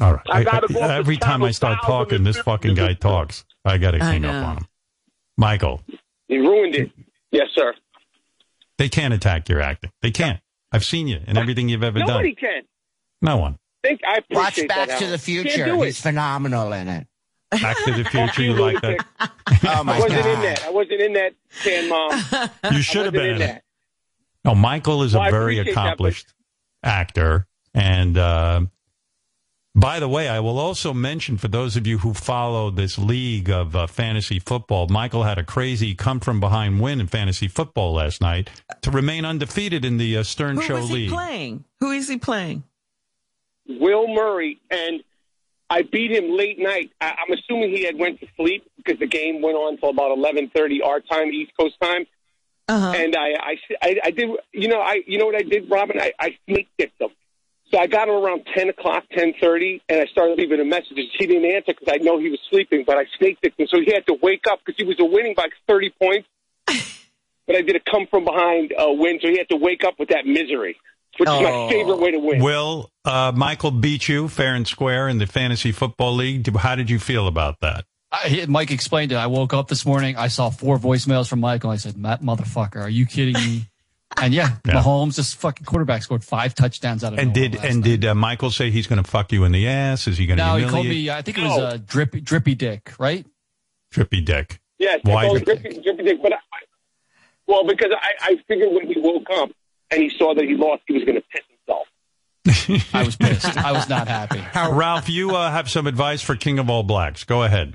[0.00, 0.22] all right.
[0.30, 3.44] I gotta go up to every time I start talking, this fucking guy talks.
[3.64, 4.66] I got to I hang up on him.
[5.36, 5.82] Michael,
[6.28, 6.90] He ruined it.
[7.30, 7.74] Yes, sir.
[8.78, 9.90] they can't attack your acting.
[10.02, 10.40] They can't.
[10.72, 12.22] I've seen you and everything you've ever Nobody done.
[12.22, 12.62] Nobody can.
[13.22, 13.58] No one.
[13.82, 14.98] Think I Watch appreciate Back that.
[15.00, 15.64] to the Future.
[15.66, 17.06] do He's phenomenal in it.
[17.60, 18.42] Back to the Future.
[18.42, 19.04] You like that?
[19.20, 19.28] Oh
[19.86, 20.64] I wasn't in that.
[20.64, 22.50] I wasn't in that, Tan Mom.
[22.72, 23.56] You should have been in in that.
[23.56, 23.62] it.
[24.44, 26.34] No, Michael is Well, a I very appreciate that, but- accomplished
[26.82, 27.46] actor.
[27.74, 28.60] And uh,
[29.74, 33.50] by the way, I will also mention for those of you who follow this league
[33.50, 37.94] of uh, fantasy football, Michael had a crazy come from behind win in fantasy football
[37.94, 38.48] last night
[38.82, 41.10] to remain undefeated in the uh, Stern Who Show is he League.
[41.10, 41.64] playing?
[41.80, 42.62] Who is he playing?
[43.66, 45.02] Will Murray, and
[45.70, 46.90] I beat him late night.
[47.00, 50.16] I, I'm assuming he had went to sleep because the game went on till about
[50.16, 52.06] 11:30 our time, East Coast time.
[52.66, 52.92] Uh-huh.
[52.96, 56.00] And I, I, I, I did, you know, I, you know what I did, Robin?
[56.00, 57.10] I, I snake kicked him.
[57.70, 61.06] So I got him around 10 o'clock, 10:30, and I started leaving him messages.
[61.18, 63.80] He didn't answer because I know he was sleeping, but I snake kicked him, so
[63.80, 66.28] he had to wake up because he was winning by 30 points.
[66.66, 69.98] but I did a come from behind uh, win, so he had to wake up
[69.98, 70.76] with that misery,
[71.18, 71.42] which is Oh.
[71.66, 72.42] my favorite way to win.
[72.42, 76.54] Will uh, Michael beat you fair and square in the fantasy football league?
[76.56, 77.84] How did you feel about that?
[78.12, 79.16] I, Mike explained it.
[79.16, 80.16] I woke up this morning.
[80.16, 81.70] I saw four voicemails from Michael.
[81.70, 83.68] I said, Matt, motherfucker, are you kidding me?
[84.16, 87.74] And yeah, Mahomes, this fucking quarterback, scored five touchdowns out of And did last and
[87.80, 87.84] night.
[87.84, 90.06] did uh, Michael say he's going to fuck you in the ass?
[90.06, 91.10] Is he going to No, he called me.
[91.10, 93.26] I think it was uh, drippy, drippy dick, right?
[93.92, 94.60] Trippy Dick?
[94.78, 96.36] Yes, Why Drippy Drippy, Drippy Dick, but I,
[97.48, 99.50] well, because I, I figured when he woke up
[99.90, 101.86] and he saw that he lost, he was going to piss himself.
[102.94, 103.56] I was pissed.
[103.56, 104.42] I was not happy.
[104.54, 107.24] Ralph, you uh, have some advice for King of All Blacks.
[107.24, 107.74] Go ahead.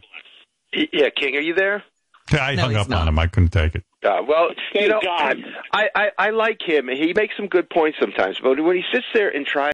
[0.73, 1.83] Yeah, King, are you there?
[2.31, 3.17] I hung up on him.
[3.17, 3.83] I couldn't take it.
[4.03, 5.37] Uh, well, you know, God.
[5.73, 6.87] I, I I like him.
[6.87, 9.67] He makes some good points sometimes, but when he sits there and tries